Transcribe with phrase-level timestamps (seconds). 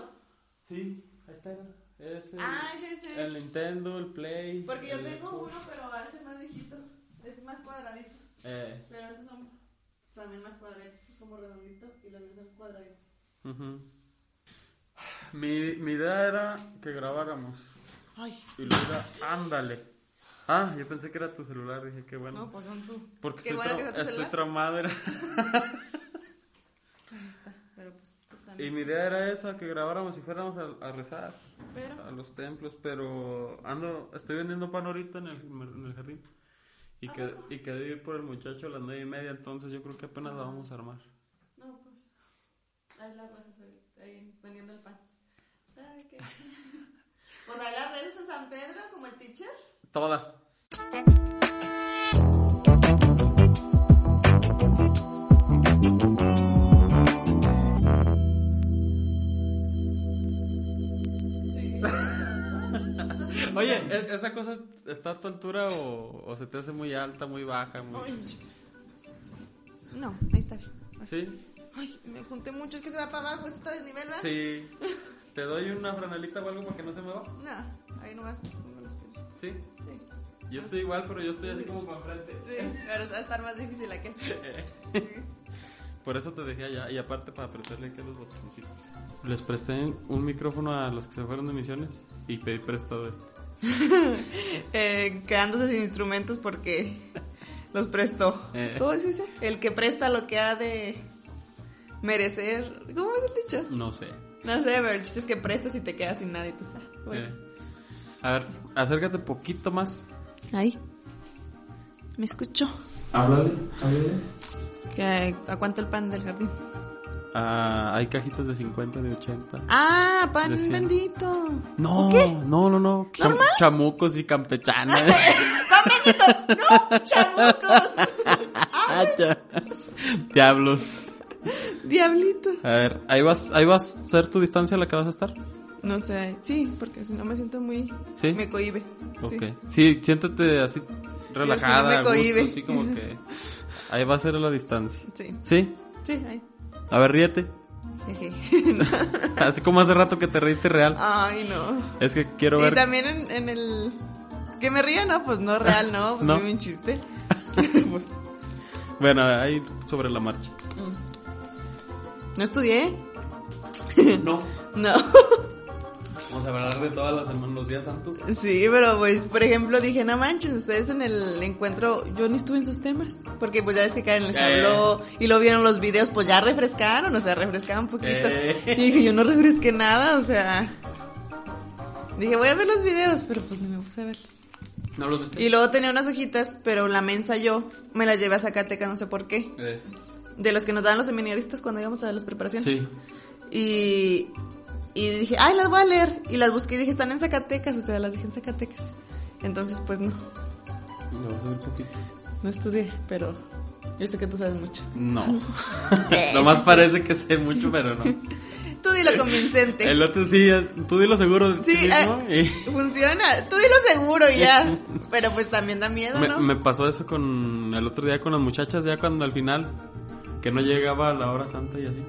[0.00, 0.12] Nintendo?
[0.68, 1.52] Sí, ahí está.
[1.98, 3.24] Es el, Ah, es ese.
[3.24, 4.62] el Nintendo, el Play.
[4.64, 5.52] Porque yo tengo Xbox.
[5.52, 6.76] uno, pero hace más viejito.
[7.24, 8.14] Es más cuadradito.
[8.44, 9.48] Eh, Pero estos son
[10.14, 11.86] también más cuadraditos, como redondito.
[12.04, 12.98] Y los míos son cuadraditos.
[15.32, 17.56] mi, mi idea era que grabáramos.
[18.16, 19.92] Ay, Y luego era, ándale.
[20.48, 21.84] Ah, yo pensé que era tu celular.
[21.84, 22.40] Dije, qué bueno.
[22.40, 23.08] no, pues son tú.
[23.20, 24.78] Porque Qué estoy, bueno tra- estoy traumado.
[24.80, 24.90] era-
[27.12, 27.54] Ahí está.
[27.76, 31.32] Pero pues, pues Y mi idea era esa, que grabáramos y fuéramos a, a rezar
[31.74, 32.04] Pero.
[32.04, 36.20] a los templos, pero ando, estoy vendiendo pan ahorita en el, en el jardín.
[37.00, 39.72] Y, ¿A que, y quedé ir por el muchacho a las nueve y media, entonces
[39.72, 40.98] yo creo que apenas la vamos a armar.
[41.56, 42.06] No, pues.
[43.00, 43.54] Ahí las razas
[44.00, 44.98] ahí, vendiendo el pan.
[45.76, 46.18] Ay, qué.
[47.44, 49.50] Pues ahí las redes en San Pedro, como el teacher.
[49.90, 50.36] Todas.
[63.62, 67.26] Oye, ¿e- ¿esa cosa está a tu altura o, o se te hace muy alta,
[67.26, 67.82] muy baja?
[67.82, 68.38] muy- Ay.
[69.94, 70.70] No, ahí está bien.
[71.04, 71.40] ¿Sí?
[71.74, 74.18] Ay, me junté mucho, es que se va para abajo, esto está de nivel, ¿verdad?
[74.22, 74.68] Sí.
[75.34, 77.22] ¿Te doy una franelita o algo para que no se me va?
[77.42, 79.18] No, ahí nomás pongo los pies.
[79.40, 79.50] Sí.
[79.78, 80.00] Sí.
[80.50, 82.36] Yo estoy igual, pero yo estoy así como para enfrente.
[82.46, 82.56] Sí,
[82.90, 84.14] ahora va a estar más difícil aquel.
[86.04, 86.90] Por eso te dejé allá.
[86.90, 88.70] Y aparte para apretarle aquí a los botoncitos.
[89.24, 89.72] Les presté
[90.08, 93.24] un micrófono a los que se fueron de misiones y pedí prestado este.
[94.74, 96.96] Eh, quedándose sin instrumentos porque
[97.74, 98.40] los prestó.
[98.54, 98.76] Eh.
[98.78, 99.24] ¿Cómo se dice?
[99.40, 100.96] El que presta lo que ha de
[102.00, 102.82] merecer.
[102.94, 103.70] ¿Cómo es el dicho?
[103.70, 104.08] No sé.
[104.44, 106.64] No sé, pero el chiste es que prestas y te quedas sin nada y tú.
[106.74, 107.26] ah, bueno.
[107.26, 107.34] Eh.
[108.22, 110.06] A ver, acércate poquito más.
[110.52, 110.78] Ahí.
[112.16, 112.70] Me escucho.
[113.12, 113.50] Háblale,
[113.82, 114.10] háblale.
[114.94, 116.48] ¿Que, ¿A cuánto el pan del jardín?
[117.34, 119.62] Ah, hay cajitas de 50, de 80.
[119.68, 121.48] Ah, pan bendito.
[121.78, 122.28] No, ¿Qué?
[122.46, 123.10] no, no, no.
[123.12, 123.48] Cham- ¿Normal?
[123.58, 125.00] chamucos y campechanas.
[125.70, 126.24] ¡Pan bendito!
[126.90, 126.98] ¡No!
[126.98, 127.82] ¡Chamucos!
[128.94, 129.06] Ah.
[130.34, 131.06] Diablos.
[131.84, 132.50] ¡Diablito!
[132.62, 135.32] A ver, ahí vas, ahí vas a ser tu distancia la que vas a estar.
[135.82, 137.92] No sé, sí, porque si no me siento muy...
[138.16, 138.32] ¿Sí?
[138.32, 138.82] Me cohibe.
[139.22, 139.32] Ok.
[139.40, 139.54] Sí.
[139.68, 140.82] Sí, siéntate así
[141.32, 142.42] relajada, me a gusto, cohíbe.
[142.42, 143.16] así como que
[143.90, 145.04] ahí va a ser la distancia.
[145.14, 145.74] Sí, ¿Sí?
[146.02, 146.42] sí, ahí.
[146.90, 147.46] A ver, ríete.
[149.36, 150.96] Así como hace rato que te reíste real.
[150.98, 151.80] Ay, no.
[152.00, 152.74] Es que quiero Y ver.
[152.74, 153.92] también en, en el...
[154.60, 155.24] Que me ría, ¿no?
[155.24, 156.14] Pues no, real, ¿no?
[156.16, 156.38] Pues No.
[156.38, 157.00] sí, un chiste.
[157.90, 158.08] pues...
[159.00, 160.50] Bueno, ahí sobre la marcha.
[160.76, 161.12] mm.
[162.38, 162.96] ¿No estudié?
[164.24, 164.42] No.
[164.74, 164.94] No.
[166.32, 168.16] Vamos a hablar de todas las semanas, los días santos.
[168.40, 172.56] Sí, pero pues, por ejemplo, dije, no manches, ustedes en el encuentro, yo ni estuve
[172.58, 174.40] en sus temas, porque pues ya ves que Karen les Eh.
[174.42, 178.10] habló y lo vieron los videos, pues ya refrescaron, o sea, refrescaban un poquito.
[178.28, 178.56] Eh.
[178.78, 180.72] Y dije, yo no refresqué nada, o sea,
[182.18, 184.30] dije, voy a ver los videos, pero pues no me puse a verlos.
[184.96, 185.42] ¿No los viste?
[185.42, 188.96] Y luego tenía unas hojitas, pero la mensa yo me las llevé a Zacatecas, no
[188.96, 189.80] sé por qué, Eh,
[190.38, 192.64] de los que nos daban los seminaristas cuando íbamos a las preparaciones.
[192.70, 192.86] sí.
[193.54, 194.28] Y,
[194.94, 196.22] y dije, ay, las voy a leer.
[196.30, 198.80] Y las busqué y dije, están en Zacatecas, o sea, las dije en Zacatecas.
[199.42, 200.12] Entonces, pues no,
[201.60, 201.98] poquito.
[202.42, 203.34] no estudié, pero
[203.98, 204.82] yo sé que tú sabes mucho.
[204.94, 205.24] No.
[206.34, 208.04] Nomás parece que sé mucho, pero no.
[208.82, 209.88] Tú dilo convincente.
[209.88, 212.20] El otro sí, es- tú dilo seguro Sí, mismo.
[212.28, 213.24] eh, y- funciona.
[213.48, 214.76] Tú dilo seguro y ya.
[215.08, 216.40] Pero pues también da miedo, Me, ¿no?
[216.40, 219.70] me pasó eso con el otro día con las muchachas, ya cuando al final,
[220.42, 222.02] que no llegaba a la hora santa y así.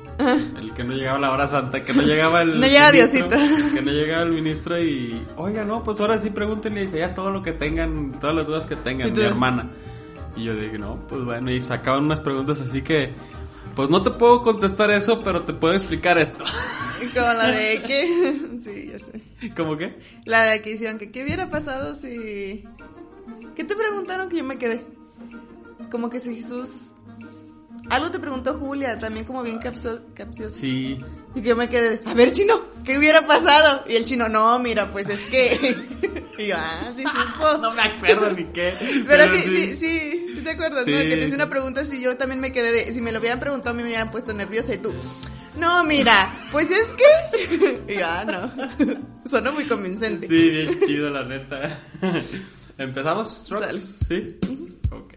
[0.58, 2.60] El que no llegaba a la hora santa, que no llegaba el.
[2.60, 3.76] No llega ministro, Diosito.
[3.76, 5.24] Que no llegaba el ministro y.
[5.38, 8.48] Oiga, no, pues ahora sí pregúntenle y dice, ya todo lo que tengan, todas las
[8.48, 9.70] dudas que tengan, ¿Y mi hermana.
[10.36, 13.12] Y yo dije, no, pues bueno, y sacaban unas preguntas así que.
[13.76, 16.44] Pues no te puedo contestar eso, pero te puedo explicar esto.
[17.14, 18.34] Como la de que.
[18.64, 19.52] Sí, ya sé.
[19.56, 20.00] ¿Cómo qué?
[20.26, 22.64] La de que hicieron que, ¿qué hubiera pasado si.
[23.56, 24.84] ¿Qué te preguntaron que yo me quedé?
[25.92, 26.93] Como que si Jesús.
[27.90, 30.56] Algo te preguntó Julia, también como bien capcio- capcioso.
[30.56, 31.00] Sí.
[31.36, 33.84] Y que yo me quedé, a ver, chino, ¿qué hubiera pasado?
[33.88, 35.76] Y el chino, no, mira, pues es que.
[36.38, 37.04] y yo, ah, sí,
[37.38, 37.58] supo.
[37.58, 38.74] No me acuerdo ni qué.
[39.08, 40.94] Pero, sí, sí, sí, sí, te acuerdas, ¿no?
[40.98, 43.40] Que te hice una pregunta así, yo también me quedé de, si me lo hubieran
[43.40, 44.94] preguntado, a mí me hubieran puesto nerviosa y tú,
[45.60, 47.94] no, mira, pues es que.
[47.94, 48.52] y yo, ah, no.
[49.30, 50.28] Sonó muy convincente.
[50.28, 51.80] Sí, bien chido, la neta.
[52.78, 54.00] ¿Empezamos, Rox?
[54.08, 54.38] ¿Sí?
[54.92, 55.14] Ok.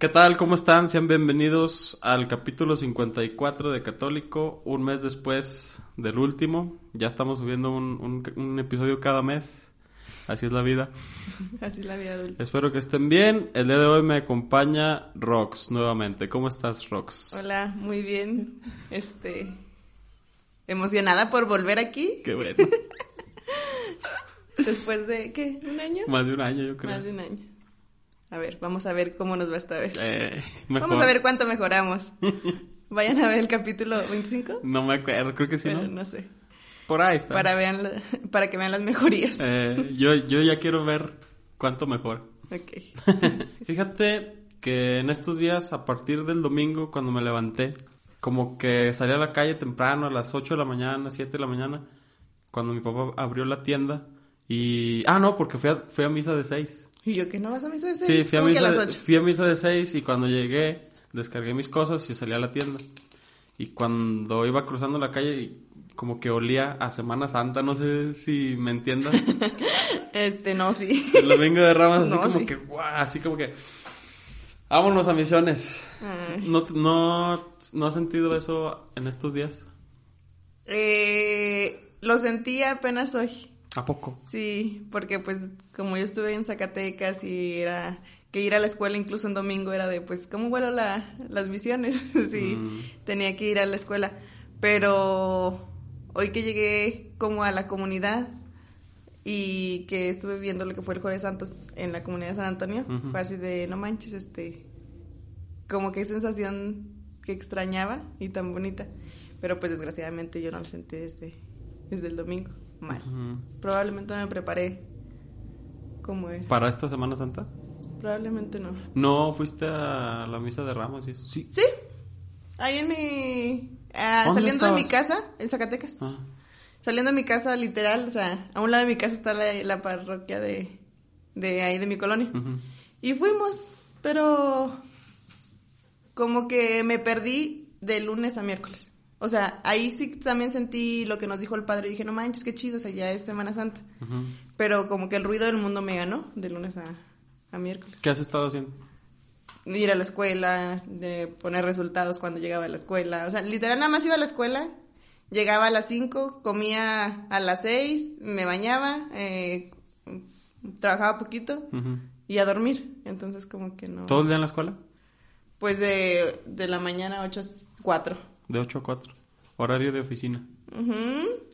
[0.00, 0.36] ¿Qué tal?
[0.38, 0.88] ¿Cómo están?
[0.88, 6.78] Sean bienvenidos al capítulo 54 de Católico, un mes después del último.
[6.94, 9.72] Ya estamos subiendo un, un- un episodio cada mes.
[10.26, 10.90] Así es la vida.
[11.60, 12.42] Así la vida adulta.
[12.42, 13.50] Espero que estén bien.
[13.52, 16.30] El día de hoy me acompaña Rox nuevamente.
[16.30, 17.34] ¿Cómo estás, Rox?
[17.34, 18.60] Hola, muy bien.
[18.90, 19.52] Este.
[20.66, 22.22] Emocionada por volver aquí.
[22.24, 22.56] Qué bueno.
[24.56, 25.60] Después de, ¿qué?
[25.70, 26.02] ¿Un año?
[26.06, 26.90] Más de un año, yo creo.
[26.94, 27.49] Más de un año.
[28.30, 29.98] A ver, vamos a ver cómo nos va esta vez.
[30.00, 30.42] Eh.
[30.68, 32.12] Vamos a ver cuánto mejoramos.
[32.90, 34.60] Vayan a ver el capítulo 25.
[34.62, 35.88] No me acuerdo, creo que sí, pero ¿no?
[35.88, 36.28] no sé.
[36.86, 37.34] Por ahí está.
[37.34, 39.38] Para, vean la- para que vean las mejorías.
[39.40, 41.12] Eh, yo, yo ya quiero ver
[41.56, 42.28] cuánto mejor.
[42.50, 42.82] Ok.
[43.64, 47.74] Fíjate que en estos días, a partir del domingo, cuando me levanté,
[48.20, 51.38] como que salí a la calle temprano, a las 8 de la mañana, 7 de
[51.38, 51.82] la mañana,
[52.50, 54.06] cuando mi papá abrió la tienda.
[54.48, 55.04] Y.
[55.06, 56.89] Ah, no, porque fui a, fui a misa de 6.
[57.04, 58.28] ¿Y yo que no vas a misa de Sí, seis?
[58.28, 59.00] fui a, ¿Cómo que misa de, 8?
[59.04, 60.78] fui a misa de 6 y cuando llegué,
[61.12, 62.78] descargué mis cosas y salí a la tienda.
[63.58, 65.52] Y cuando iba cruzando la calle,
[65.94, 69.14] como que olía a Semana Santa, no sé si me entiendas.
[70.12, 71.08] Este, no, sí.
[71.14, 72.46] El domingo de Ramas, así No, como sí.
[72.46, 73.54] que, guau, así como que.
[74.68, 75.82] Vámonos a misiones.
[76.02, 76.44] Ay.
[76.48, 79.60] ¿No, no, ¿No has sentido eso en estos días?
[80.66, 83.50] Eh, lo sentí apenas hoy.
[83.76, 84.18] ¿A poco?
[84.26, 85.38] Sí, porque pues
[85.74, 88.00] como yo estuve en Zacatecas y era
[88.32, 91.48] que ir a la escuela incluso en domingo era de pues cómo vuelo la, las
[91.48, 91.96] misiones,
[92.30, 92.80] sí, Mm.
[93.04, 94.12] tenía que ir a la escuela,
[94.60, 95.68] pero
[96.14, 98.28] hoy que llegué como a la comunidad
[99.24, 102.46] y que estuve viendo lo que fue el Jueves Santos en la comunidad de San
[102.46, 103.10] Antonio, Ujú.
[103.10, 104.64] fue así de no manches, este,
[105.68, 106.88] como que sensación
[107.22, 108.86] que extrañaba y tan bonita,
[109.40, 111.34] pero pues desgraciadamente yo no la sentí desde,
[111.90, 112.50] desde el domingo,
[112.80, 113.00] mal.
[113.60, 114.82] Probablemente me preparé
[116.02, 116.46] como era.
[116.48, 117.46] ¿Para esta Semana Santa?
[118.00, 118.72] Probablemente no.
[118.94, 121.24] ¿No fuiste a la misa de Ramos y eso?
[121.26, 121.48] Sí.
[121.52, 121.62] Sí.
[122.58, 123.78] Ahí en mi...
[123.94, 125.96] ah, ¿Dónde saliendo de mi casa, en Zacatecas.
[126.00, 126.18] Ah.
[126.80, 129.52] Saliendo de mi casa, literal, o sea, a un lado de mi casa está la,
[129.64, 130.78] la parroquia de,
[131.34, 132.30] de ahí de mi colonia.
[133.02, 134.78] Y fuimos, pero
[136.14, 138.92] como que me perdí de lunes a miércoles.
[139.22, 142.12] O sea, ahí sí también sentí lo que nos dijo el padre y dije, no
[142.12, 143.80] manches, qué chido, o sea, ya es Semana Santa.
[144.56, 146.84] Pero como que el ruido del mundo me ganó de lunes a,
[147.52, 148.00] a miércoles.
[148.00, 148.72] ¿Qué has estado haciendo?
[149.66, 153.26] ir a la escuela, de poner resultados cuando llegaba a la escuela.
[153.26, 154.70] O sea, literal nada más iba a la escuela,
[155.30, 159.70] llegaba a las 5, comía a las 6, me bañaba, eh,
[160.80, 161.68] trabajaba poquito
[162.26, 163.02] y a dormir.
[163.04, 164.06] Entonces como que no...
[164.06, 164.74] ¿Todo el día en la escuela?
[165.58, 168.29] Pues de, de la mañana 8 a 4.
[168.50, 169.14] De 8 a 4.
[169.58, 170.44] Horario de oficina.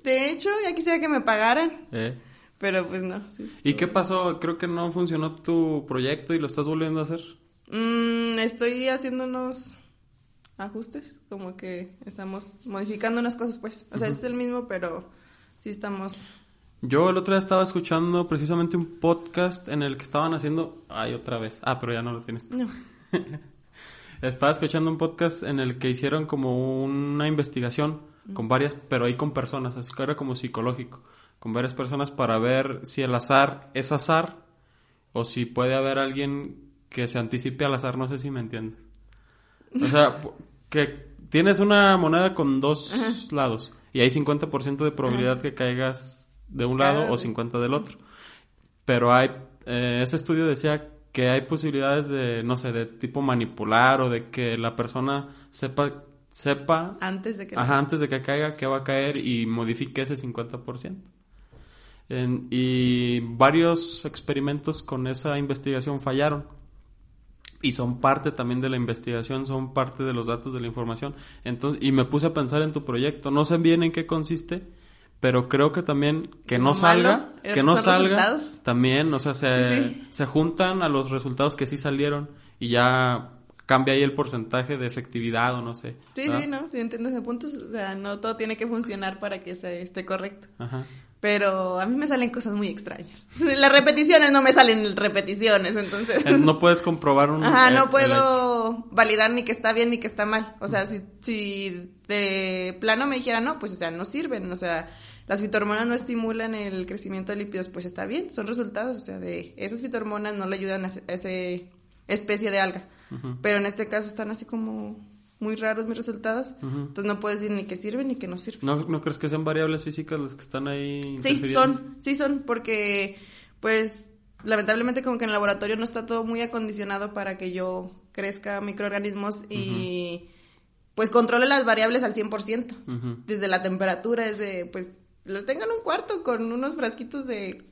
[0.03, 2.17] De hecho, ya quisiera que me pagaran, ¿Eh?
[2.57, 3.21] pero pues no.
[3.37, 3.55] sí.
[3.63, 4.41] ¿Y qué pasó?
[4.41, 7.21] Creo que no funcionó tu proyecto y lo estás volviendo a hacer.
[7.71, 9.77] Mm, estoy haciendo unos
[10.57, 13.85] ajustes, como que estamos modificando unas cosas, pues.
[13.93, 15.07] O sea, es el mismo, pero
[15.59, 16.27] sí estamos.
[16.81, 20.87] Yo el otro día estaba escuchando precisamente un podcast en el que estaban haciendo...
[20.89, 21.61] Ay, otra vez.
[21.63, 22.47] Ah, pero ya no lo tienes.
[22.51, 22.67] No.
[24.23, 28.01] Estaba escuchando un podcast en el que hicieron como una investigación
[28.33, 31.03] con varias, pero ahí con personas, así que era como psicológico,
[31.39, 34.37] con varias personas para ver si el azar es azar
[35.13, 38.81] o si puede haber alguien que se anticipe al azar, no sé si me entiendes.
[39.81, 40.17] O sea,
[40.71, 46.65] que tienes una moneda con dos lados y hay 50% de probabilidad que caigas de
[46.65, 47.99] un lado o 50 del otro.
[48.85, 49.31] Pero hay,
[49.67, 54.23] eh, ese estudio decía que hay posibilidades de, no sé, de tipo manipular o de
[54.23, 57.57] que la persona sepa, sepa, Antes de que.
[57.57, 61.11] ajá, antes de que caiga, que va a caer y modifique ese 50%.
[62.11, 66.45] En- y varios experimentos con esa investigación fallaron.
[67.63, 71.15] Y son parte también de la investigación, son parte de los datos de la información.
[71.45, 73.31] Entonces, y me puse a pensar en tu proyecto.
[73.31, 74.69] No sé bien en qué consiste,
[75.21, 78.61] pero creo que también que no salga, que no salga, resultados.
[78.63, 82.31] también, o sea, se, Sí, se juntan a los resultados que sí salieron
[82.61, 83.31] y ya
[83.67, 85.97] cambia ahí el porcentaje de efectividad o no sé.
[86.15, 86.41] Sí, ¿verdad?
[86.43, 86.69] sí, ¿no?
[86.71, 87.47] Sí, entiendo ese punto.
[87.49, 90.49] O sea, no todo tiene que funcionar para que se esté correcto.
[90.59, 90.85] Ajá.
[91.19, 93.27] Pero a mí me salen cosas muy extrañas.
[93.59, 96.25] Las repeticiones no me salen repeticiones, entonces.
[96.41, 97.43] No puedes comprobar un...
[97.43, 100.55] Ajá, no el- puedo validar ni que está bien ni que está mal.
[100.61, 104.51] O sea, si, si de plano me dijera no, pues o sea, no sirven.
[104.53, 104.89] O sea,
[105.27, 108.97] las fitohormonas no estimulan el crecimiento de lípidos, pues está bien, son resultados.
[108.99, 111.71] O sea, de esas fitohormonas no le ayudan a ese- a ese
[112.09, 112.89] especie de alga.
[113.43, 114.99] Pero en este caso están así como
[115.39, 116.55] muy raros mis resultados.
[116.63, 118.61] Entonces no puedes decir ni que sirven ni que no sirven.
[118.63, 121.19] ¿No, ¿No crees que sean variables físicas las que están ahí?
[121.23, 123.17] Sí, son, sí son, porque
[123.61, 124.11] pues
[124.45, 128.61] lamentablemente como que en el laboratorio no está todo muy acondicionado para que yo crezca
[128.61, 130.27] microorganismos y
[130.97, 132.75] pues controle las variables al 100%.
[132.89, 133.23] Ujú.
[133.27, 134.91] Desde la temperatura, desde pues
[135.25, 137.65] los tengan en un cuarto con unos frasquitos de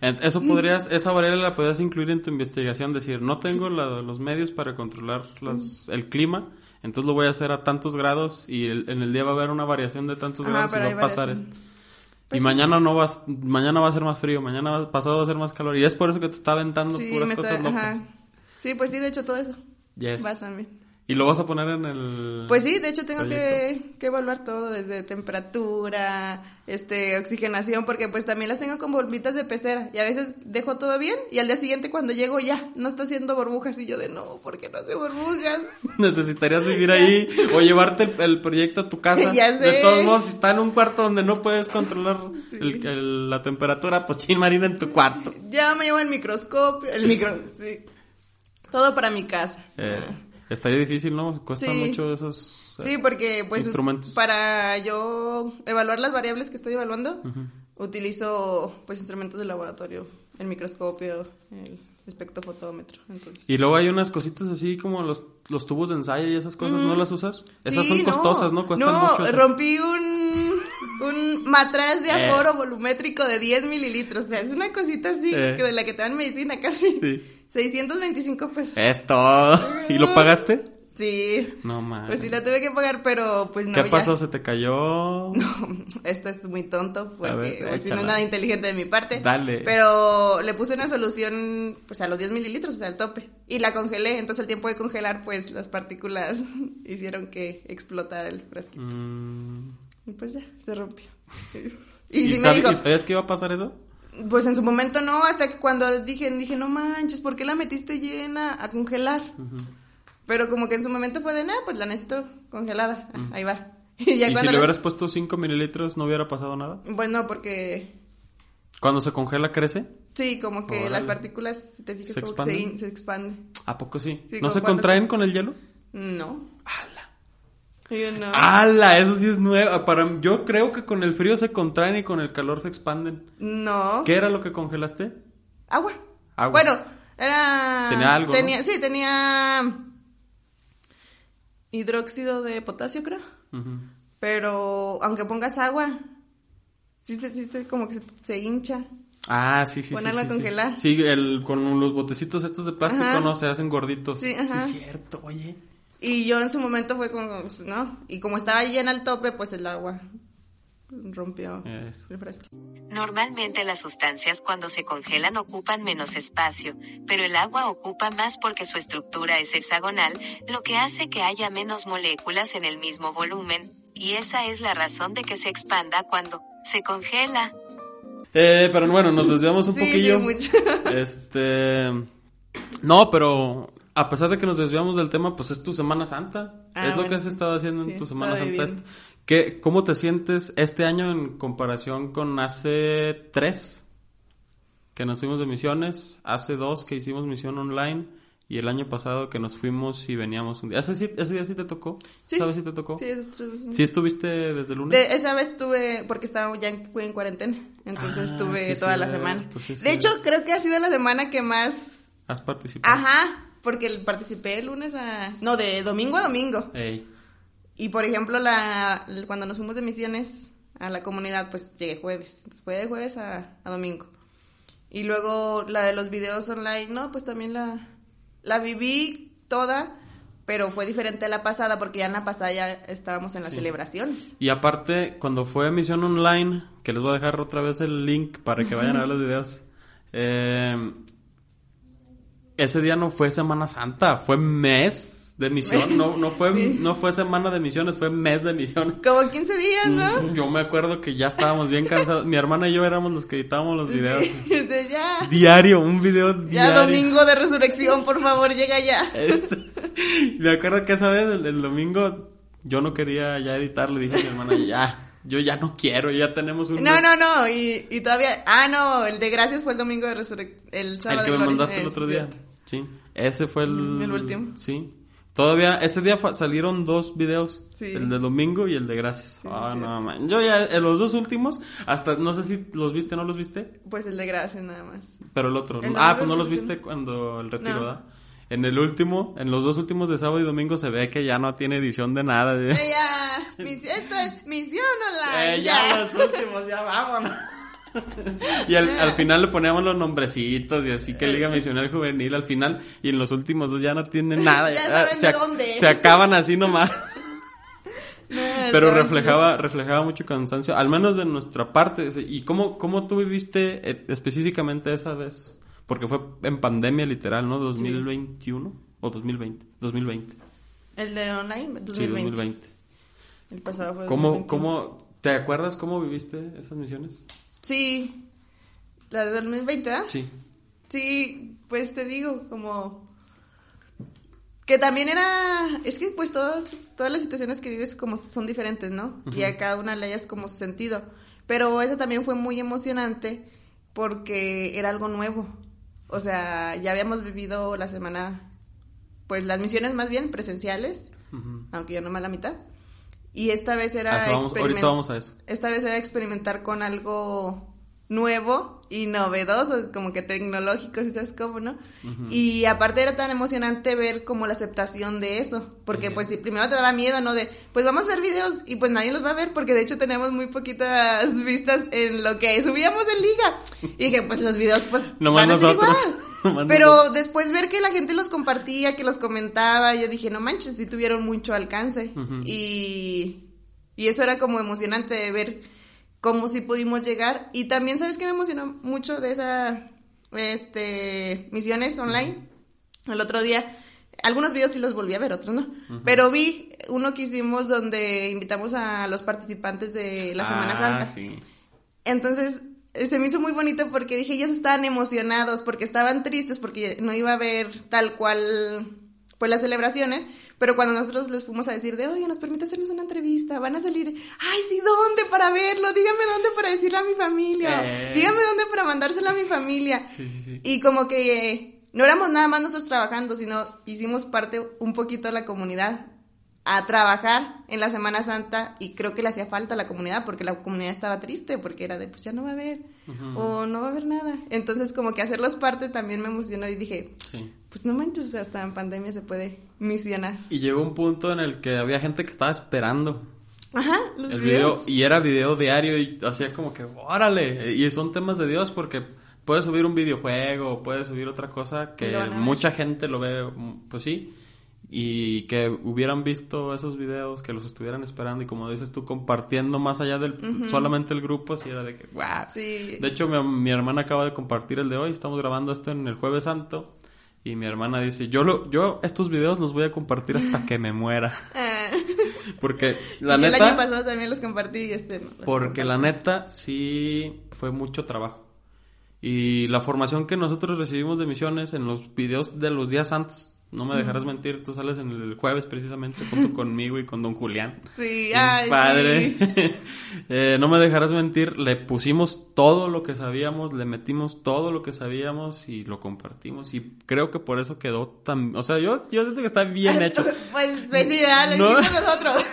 [0.00, 4.18] Eso podrías, esa variable la podrías incluir en tu investigación, decir, no tengo la- los
[4.18, 6.50] medios para controlar las- el clima,
[6.82, 9.34] entonces lo voy a hacer a tantos grados y el- en el día va a
[9.34, 11.48] haber una variación de tantos grados y va a pasar variación.
[11.50, 11.60] esto.
[12.28, 12.44] Pues y sí.
[12.44, 15.36] mañana no vas, mañana va a ser más frío, mañana va- pasado va a ser
[15.36, 17.74] más calor y es por eso que te está aventando Sí, puras cosas locas.
[17.74, 18.04] ajá.
[18.60, 19.54] Sí, pues sí, de hecho todo eso.
[19.96, 20.24] Yes.
[20.24, 20.68] Va también.
[21.08, 24.42] Y lo vas a poner en el Pues sí, de hecho tengo que, que evaluar
[24.42, 29.98] todo, desde temperatura, este, oxigenación, porque pues también las tengo con bombitas de pecera y
[29.98, 33.36] a veces dejo todo bien y al día siguiente cuando llego ya no está haciendo
[33.36, 35.60] burbujas y yo de no, ¿por qué no hace burbujas?
[35.98, 39.32] Necesitarías vivir ahí o llevarte el, el proyecto a tu casa.
[39.32, 39.64] Ya sé.
[39.64, 42.16] De todos modos, si está en un cuarto donde no puedes controlar
[42.50, 42.56] Sí.
[42.60, 45.32] el- el- la temperatura, pues chin marina en tu cuarto.
[45.50, 47.84] Ya me llevo el microscopio, el micro, sí.
[48.72, 49.64] Todo para mi casa.
[49.78, 50.00] Eh,
[50.48, 51.44] estaría difícil, ¿no?
[51.44, 51.72] Cuesta Sí.
[51.72, 52.76] mucho esos...
[52.80, 54.12] eh, Sí, porque pues Instrumentos.
[54.12, 57.22] para yo evaluar las variables que estoy evaluando,
[57.76, 60.06] utilizo pues instrumentos de laboratorio,
[60.38, 63.48] el microscopio, el espectrofotómetro, entonces.
[63.48, 66.82] Y luego hay unas cositas así como los, los tubos de ensayo y esas cosas,
[66.82, 67.44] ¿no las usas?
[67.64, 68.66] Esas Sí, son costosas, ¿no?
[68.66, 69.32] Cuestan no, mucho.
[69.32, 70.52] rompí un,
[71.02, 72.12] un matraz de Eh.
[72.30, 74.26] aforo volumétrico de 10 mililitros.
[74.26, 75.54] O sea, es una cosita así, Eh.
[75.56, 76.98] que de la que te dan medicina casi.
[77.00, 77.22] Sí.
[77.48, 78.76] 625 pesos.
[78.76, 79.58] Es todo.
[79.88, 80.64] ¿Y lo pagaste?
[80.96, 81.54] Sí.
[81.62, 82.08] No mames.
[82.08, 83.74] Pues sí, la tuve que pagar, pero pues no.
[83.74, 83.90] ¿Qué ya.
[83.90, 84.16] pasó?
[84.16, 85.32] ¿Se te cayó?
[85.36, 89.20] No, esto es muy tonto, porque ver, pues, no es nada inteligente de mi parte.
[89.20, 89.58] Dale.
[89.58, 93.28] Pero le puse una solución, pues a los 10 mililitros, o sea, al tope.
[93.46, 96.42] Y la congelé, entonces al tiempo de congelar, pues las partículas
[96.84, 98.84] hicieron que explotara el frasquito.
[98.84, 99.76] Mm.
[100.06, 101.06] Y pues ya, se rompió.
[102.08, 103.74] Y, ¿Y, sí me dijo, ¿Y sabías que iba a pasar eso?
[104.28, 107.54] Pues en su momento no, hasta que cuando dije, dije, no manches, ¿por qué la
[107.54, 109.22] metiste llena a congelar?
[110.26, 113.44] Pero como que en su momento fue de, nada, pues la necesito congelada, Ah, ahí
[113.44, 113.72] va.
[113.98, 116.82] Y ya ¿Y si cuando le la- hubieras puesto 5 mililitros no hubiera pasado nada?
[116.90, 117.94] Bueno, porque
[118.80, 119.86] Cuando se congela, ¿crece?
[120.14, 120.90] sí, como que Órale.
[120.90, 122.78] las partículas, si te fijas, ¿Se como que se, expanden?
[122.78, 123.36] se expande.
[123.66, 124.22] ¿A poco sí?
[124.30, 125.54] Sí, ¿No se contraen con el hielo?
[125.92, 126.48] No.
[126.64, 126.95] ¡Hala!
[127.90, 128.26] Yo no.
[128.34, 128.98] ¡Hala!
[128.98, 129.84] Eso sí es nuevo.
[129.84, 133.30] Para, yo creo que con el frío se contraen y con el calor se expanden.
[133.38, 134.02] No.
[134.04, 135.12] ¿Qué era lo que congelaste?
[135.68, 135.92] Agua.
[136.36, 136.50] Agua.
[136.62, 136.78] Bueno,
[137.16, 137.86] era...
[137.90, 138.36] Tenía algo, ¿no?
[138.38, 139.72] tenía, Sí, tenía
[141.70, 143.20] hidróxido de potasio, creo.
[143.52, 143.78] Ujú.
[144.18, 145.90] Pero aunque pongas agua,
[147.02, 148.84] sí, se- sí, como que se, se hincha.
[149.28, 149.94] Ah, sí, sí, sí.
[149.94, 150.34] Ponerlo sí, a sí.
[150.34, 150.78] congelar.
[150.78, 153.20] Sí, el, con los botecitos estos de plástico, Ajá.
[153.20, 153.34] ¿no?
[153.34, 154.20] Se hacen gorditos.
[154.20, 154.58] Sí, ajá.
[154.58, 155.56] es cierto, oye.
[156.00, 157.96] Y yo en su momento fue como, pues, ¿no?
[158.08, 160.00] Y como estaba llena al tope, pues el agua
[160.88, 162.56] rompió el frasquito.
[162.90, 166.76] Normalmente las sustancias cuando se congelan ocupan menos espacio,
[167.06, 170.12] pero el agua ocupa más porque su estructura es hexagonal,
[170.48, 174.74] lo que hace que haya menos moléculas en el mismo volumen, y esa es la
[174.74, 177.50] razón de que se expanda cuando se congela.
[178.32, 180.20] Eh, pero bueno, nos desviamos un Sí, sí, poquillo.
[180.20, 180.52] mucho.
[180.94, 181.90] Este.
[182.82, 186.66] No, pero a pesar de que nos desviamos del tema, pues es tu Semana Santa.
[186.74, 187.28] Ah, es lo bueno, que has sí.
[187.28, 188.50] estado haciendo Sí, en tu Semana Santa.
[188.50, 188.82] viviendo.
[189.24, 193.86] ¿Qué, ¿Cómo te sientes este año en comparación con hace tres?
[194.94, 198.06] Que nos fuimos de misiones, hace dos que hicimos misión online
[198.48, 200.78] y el año pasado que nos fuimos y veníamos un día.
[200.78, 201.98] ¿Ese, sí- ese día sí te tocó?
[202.26, 202.38] Sí.
[202.38, 202.96] ¿Sabes si te tocó?
[202.98, 203.76] Sí, esas tres veces.
[203.76, 204.98] ¿Sí estuviste desde el lunes?
[204.98, 208.96] De- esa vez estuve, porque estaba ya en, en cuarentena, entonces Ah, estuve sí, toda
[208.96, 209.48] la cierto, semana.
[209.58, 209.88] sí, de sí.
[209.88, 212.10] hecho, creo que ha sido la semana que más...
[212.28, 212.94] ¿Has participado?
[212.94, 215.32] Ajá, porque participé el lunes a...
[215.40, 216.70] No, de domingo a domingo.
[216.72, 217.04] Ey.
[217.76, 222.38] Y por ejemplo, la, cuando nos fuimos de misiones a la comunidad, pues llegué jueves.
[222.44, 224.06] Entonces fue de jueves a, a domingo.
[224.88, 227.88] Y luego la de los videos online, no, pues también la,
[228.42, 229.96] la viví toda,
[230.46, 233.50] pero fue diferente a la pasada porque ya en la pasada ya estábamos en las
[233.50, 233.56] Sí.
[233.56, 234.36] celebraciones.
[234.38, 238.38] Y aparte, cuando fue misión online, que les voy a dejar otra vez el link
[238.38, 239.62] para que vayan a ver los videos.
[240.12, 240.92] eh,
[242.56, 245.98] ese día no fue Semana Santa, fue mes de misión.
[245.98, 248.94] No, no fue, no fue semana de misiones, fue mes de misiones.
[249.04, 250.32] Como 15 días, ¿no?
[250.32, 252.24] Yo me acuerdo que ya estábamos bien cansados.
[252.24, 254.24] Mi hermana y yo éramos los que editábamos los videos.
[254.46, 256.72] Sí, ya, Diario, un video diario.
[256.74, 259.10] ya domingo de resurrección, por favor, llega ya.
[259.14, 259.54] Es-
[260.38, 262.30] Me acuerdo que esa vez, el, el domingo,
[262.64, 263.90] yo no quería ya editar.
[263.90, 266.82] Le dije a mi hermana, ya, yo ya no quiero, ya tenemos un...
[266.82, 267.02] No, mes".
[267.02, 268.42] no, no, y, y todavía...
[268.46, 270.60] Ah, no, el de gracias fue el domingo de resurrección.
[270.72, 272.20] El El sábado que de me mandaste el otro día.
[272.28, 272.36] cierto.
[272.66, 274.02] Sí, ese fue el...
[274.02, 274.56] El último.
[274.56, 274.92] Sí.
[275.32, 277.62] Todavía, ese día salieron dos videos.
[277.74, 277.84] Sí.
[277.86, 279.38] El de domingo y el de gracias.
[279.42, 280.28] Sí, ah, sí, no, man.
[280.30, 283.36] Yo ya, en los dos últimos, hasta, no sé si los viste o no los
[283.36, 285.18] viste, Pues el de gracias nada más.
[285.34, 285.82] pero el otro.
[285.82, 287.80] El ah, pues no los viste cuando el retiro, No.
[287.80, 288.04] ¿verdad?
[288.48, 291.38] En el último, en los dos últimos de sábado y domingo se ve que ya
[291.38, 292.56] no tiene edición de nada.
[292.56, 295.56] Eh, ya, mis- esto es misión online.
[295.56, 297.32] Eh, ya los últimos, ya vámonos.
[298.68, 302.42] y al, al final le poníamos los nombrecitos y así que Liga Misional Juvenil al
[302.42, 304.72] final y en los últimos dos ya no tienen nada.
[304.72, 305.78] Ya Ah, saben se, de ac- dónde es.
[305.80, 306.90] se acaban así nomás.
[308.28, 308.40] No,
[308.72, 312.10] Pero reflejaba, reflejaba mucho cansancio, al menos de nuestra parte.
[312.28, 315.60] ¿Y cómo, cómo tú viviste eh, específicamente esa vez?
[315.86, 317.60] Porque fue en pandemia literal, ¿no?
[317.60, 319.64] 2021 o 2020.
[319.80, 320.32] 2020.
[320.32, 320.46] chidos.
[320.96, 321.94] El de online, 2020.
[321.94, 322.68] Sí, 2020.
[323.52, 324.46] El pasado fue ¿Cómo, 2021.
[324.48, 327.12] cómo, te acuerdas cómo viviste esas misiones?
[327.66, 328.30] Sí,
[329.10, 330.04] la de 2020, ¿ah?
[330.06, 330.30] Sí.
[330.88, 333.04] Sí, pues te digo, como
[334.66, 336.64] que también era, es que pues todas,
[336.96, 339.20] todas las situaciones que vives como son diferentes, ¿no?
[339.34, 341.02] Y a cada una le hayas como su sentido.
[341.48, 343.44] Pero esa también fue muy emocionante
[343.92, 345.48] porque era algo nuevo.
[346.06, 348.48] O sea, ya habíamos vivido la semana,
[349.26, 351.66] pues las misiones más bien presenciales, Ujú.
[351.72, 352.54] aunque yo nomás la mitad.
[353.36, 355.34] Y esta vez era eso vamos- ahorita vamos a eso.
[355.46, 357.75] esta vez era experimentar con algo
[358.08, 361.76] nuevo y novedoso, como que tecnológico, si sabes cómo, ¿no?
[362.30, 366.68] Y aparte era tan emocionante ver como la aceptación de eso, porque pues si primero
[366.68, 367.34] te daba miedo, ¿no?
[367.34, 369.80] De, pues vamos a hacer videos y pues nadie los va a ver, porque de
[369.80, 373.94] hecho tenemos muy poquitas vistas en lo que subíamos en liga.
[373.98, 375.96] Y dije, pues los videos pues Nomás van a ser nosotros.
[376.44, 376.68] igual.
[376.68, 377.14] Pero nosotros.
[377.14, 380.86] después ver que la gente los compartía, que los comentaba, yo dije, no manches, sí
[380.86, 382.12] tuvieron mucho alcance.
[382.44, 383.48] Y,
[383.96, 385.75] y eso era como emocionante de ver
[386.20, 387.48] cómo sí pudimos llegar.
[387.52, 389.90] Y también, ¿sabes qué me emocionó mucho de esa,
[390.32, 392.48] este, misiones online?
[393.06, 393.76] El otro día,
[394.22, 395.66] algunos videos sí los volví a ver, otros no.
[396.04, 401.06] Pero vi uno que hicimos donde invitamos a los participantes de la Semana Ah, Santa.
[401.06, 401.38] sí.
[402.04, 402.62] Entonces,
[403.08, 407.12] se me hizo muy bonito porque dije, ellos estaban emocionados, porque estaban tristes, porque no
[407.12, 408.90] iba a haber tal cual,
[409.38, 410.26] pues las celebraciones,
[410.58, 413.76] pero cuando nosotros les fuimos a decir de, oye, nos permite hacernos una entrevista, van
[413.76, 415.92] a salir, ay, sí, ¿dónde para verlo?
[415.92, 418.12] Dígame dónde para decirle a mi familia, Eh.
[418.14, 420.08] dígame dónde para mandárselo a mi familia.
[420.16, 420.60] Sí, sí, sí.
[420.64, 425.28] Y como que eh, no éramos nada más nosotros trabajando, sino hicimos parte un poquito
[425.28, 426.06] de la comunidad
[426.66, 430.24] a trabajar en la Semana Santa y creo que le hacía falta a la comunidad
[430.24, 432.80] porque la comunidad estaba triste porque era de pues ya no va a haber
[433.36, 434.34] o no va a haber nada.
[434.50, 437.52] Entonces como que hacerlos parte también me emocionó y dije, Sí.
[437.68, 440.38] pues no manches, hasta en pandemia se puede misionar.
[440.50, 443.22] Y llegó un punto en el que había gente que estaba esperando
[443.72, 444.88] Ajá, los el video videos.
[444.88, 449.02] y era video diario y hacía como que órale y son temas de Dios porque
[449.44, 453.48] puedes subir un videojuego puedes subir otra cosa que mucha gente lo ve
[453.88, 454.34] pues sí
[454.88, 459.78] y que hubieran visto esos videos que los estuvieran esperando y como dices tú compartiendo
[459.80, 460.38] más allá del
[460.70, 462.96] solamente el grupo así era de que guau Sí.
[463.00, 466.06] de hecho mi, mi hermana acaba de compartir el de hoy estamos grabando esto en
[466.06, 466.92] el jueves santo
[467.42, 470.78] y mi hermana dice yo lo yo estos videos los voy a compartir hasta que
[470.78, 471.88] me muera Ah.
[472.60, 475.94] porque Sí, la el neta año pasado también los compartí y este no, porque la
[475.94, 476.18] compartí.
[476.18, 478.44] neta sí fue mucho trabajo.
[479.20, 483.55] Y la formación que nosotros recibimos de misiones en los videos de los días antes,
[483.72, 487.34] no me dejarás mentir, tú sales en el jueves precisamente junto conmigo y con don
[487.34, 487.82] Julián.
[487.96, 489.30] Sí, ay, padre.
[489.32, 489.74] sí.
[490.28, 494.82] Eh, no me dejarás mentir, le pusimos todo lo que sabíamos, le metimos todo lo
[494.82, 496.72] que sabíamos y lo compartimos.
[496.74, 498.56] Y creo que por eso quedó tan...
[498.56, 500.24] O sea, yo, yo siento que está bien hecho.
[500.52, 501.80] Pues, pues sí, ya lo No.
[501.80, 502.44] hicimos nosotros.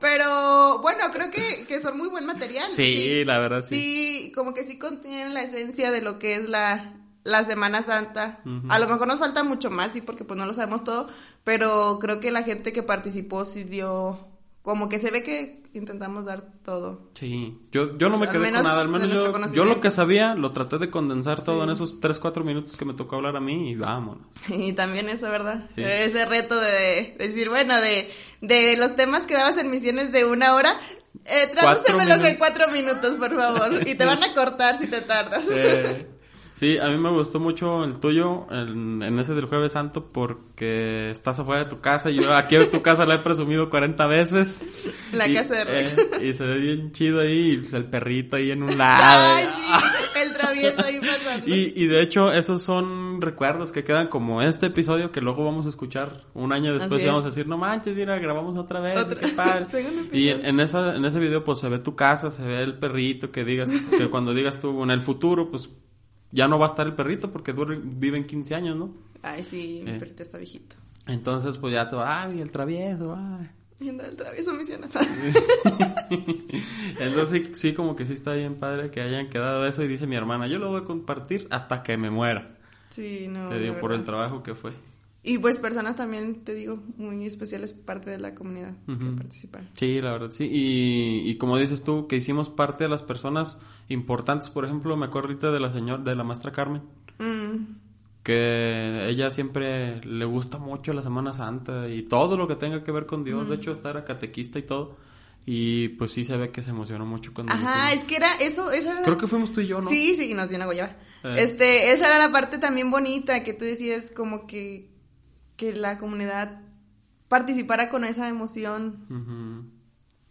[0.00, 2.68] Pero bueno, creo que, que son muy buen material.
[2.70, 3.76] Sí, la verdad sí.
[3.76, 8.40] Sí, como que sí contienen la esencia de lo que es la, la Semana Santa.
[8.68, 11.08] A lo mejor nos falta mucho más, sí, porque pues no lo sabemos todo,
[11.44, 14.18] pero creo que la gente que participó sí dio,
[14.62, 17.10] como que se ve que intentamos dar todo.
[17.14, 19.90] Sí, yo, yo no me Al quedé con nada, al menos yo, yo lo que
[19.90, 23.36] sabía lo traté de condensar todo en esos 3, 4 minutos que me tocó hablar
[23.36, 24.26] a mí y vámonos.
[24.48, 25.68] Y también eso, ¿verdad?
[25.74, 25.82] Sí.
[25.82, 30.24] Ese reto de, de decir, bueno, de, de los temas que dabas en misiones de
[30.24, 30.74] una hora,
[31.24, 33.86] eh, tradúcemelos en cuatro minutos, por favor.
[33.86, 35.44] Y te van a cortar si te tardas.
[36.60, 41.10] Sí, a mí me gustó mucho el tuyo en, en ese del jueves santo porque
[41.10, 44.06] estás afuera de tu casa y yo aquí en tu casa la he presumido 40
[44.06, 44.66] veces.
[45.14, 45.92] La y, casa de Rex.
[45.98, 49.34] eh, y se ve bien chido ahí, pues, el perrito ahí en un lado.
[49.36, 51.46] Ay, sí, el travieso ahí pasando.
[51.46, 55.64] Y, y de hecho, esos son recuerdos que quedan como este episodio que luego vamos
[55.66, 58.98] a escuchar un año después y vamos a decir, no manches, mira, grabamos otra vez,
[58.98, 59.66] Otra- qué padre.
[60.12, 62.78] Y en, en esa, en ese video pues se ve tu casa, se ve el
[62.78, 65.70] perrito que digas, que cuando digas tú en el futuro pues
[66.32, 68.94] ya no va a estar el perrito porque viven 15 años, ¿no?
[69.22, 69.98] Ay, sí, mi Eh.
[69.98, 70.76] perrito está viejito.
[71.06, 73.48] Entonces pues ya te va, ay, el travieso, ay.
[73.80, 74.90] El travieso misionero.
[76.98, 80.06] Entonces sí, sí, como que sí está bien padre que hayan quedado eso y dice
[80.06, 82.56] mi hermana, yo lo voy a compartir hasta que me muera.
[82.90, 83.48] Sí, no.
[83.48, 84.72] te digo, por el trabajo que fue.
[85.22, 89.68] Y pues personas también, te digo, muy especiales, parte de la comunidad que participaron.
[89.74, 90.48] Sí, la verdad, sí.
[90.50, 94.48] Y, y como dices tú, que hicimos parte de las personas importantes.
[94.48, 96.82] Por ejemplo, me acuerdo ahorita de la señora, de la maestra Carmen.
[97.18, 97.74] Mm,
[98.22, 102.92] que ella siempre le gusta mucho la Semana Santa y todo lo que tenga que
[102.92, 103.48] ver con Dios.
[103.48, 104.96] De hecho, hasta era catequista y todo.
[105.46, 107.52] Y pues sí se ve que se emocionó mucho cuando...
[107.52, 109.02] Ajá, es que era eso, esa era...
[109.02, 109.88] Creo que fuimos tú y yo, ¿no?
[109.88, 110.96] Sí, sí, nos dio una guayaba.
[111.24, 111.36] Eh.
[111.38, 114.89] Este, esa era la parte también bonita que tú decías como que,
[115.60, 116.58] que la comunidad
[117.28, 119.68] participara con esa emoción.